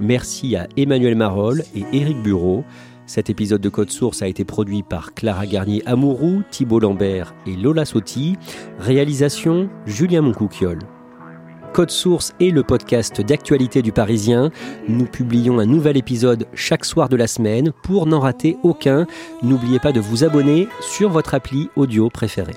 Merci 0.00 0.56
à 0.56 0.68
Emmanuel 0.78 1.16
Marolles 1.16 1.64
et 1.74 1.84
Éric 1.92 2.22
Bureau. 2.22 2.64
Cet 3.04 3.28
épisode 3.28 3.60
de 3.60 3.68
Code 3.68 3.90
Source 3.90 4.22
a 4.22 4.28
été 4.28 4.44
produit 4.44 4.82
par 4.82 5.12
Clara 5.12 5.46
Garnier 5.46 5.82
Amouroux, 5.86 6.42
Thibault 6.50 6.80
Lambert 6.80 7.34
et 7.46 7.56
Lola 7.56 7.84
Sotti. 7.84 8.36
Réalisation 8.78 9.68
Julien 9.86 10.22
Moncouquiole. 10.22 10.78
Code 11.78 11.92
Source 11.92 12.34
est 12.40 12.50
le 12.50 12.64
podcast 12.64 13.20
d'actualité 13.20 13.82
du 13.82 13.92
Parisien. 13.92 14.50
Nous 14.88 15.04
publions 15.04 15.60
un 15.60 15.64
nouvel 15.64 15.96
épisode 15.96 16.48
chaque 16.52 16.84
soir 16.84 17.08
de 17.08 17.14
la 17.14 17.28
semaine. 17.28 17.70
Pour 17.84 18.06
n'en 18.06 18.18
rater 18.18 18.56
aucun, 18.64 19.06
n'oubliez 19.44 19.78
pas 19.78 19.92
de 19.92 20.00
vous 20.00 20.24
abonner 20.24 20.66
sur 20.80 21.08
votre 21.08 21.34
appli 21.34 21.70
audio 21.76 22.10
préférée. 22.10 22.56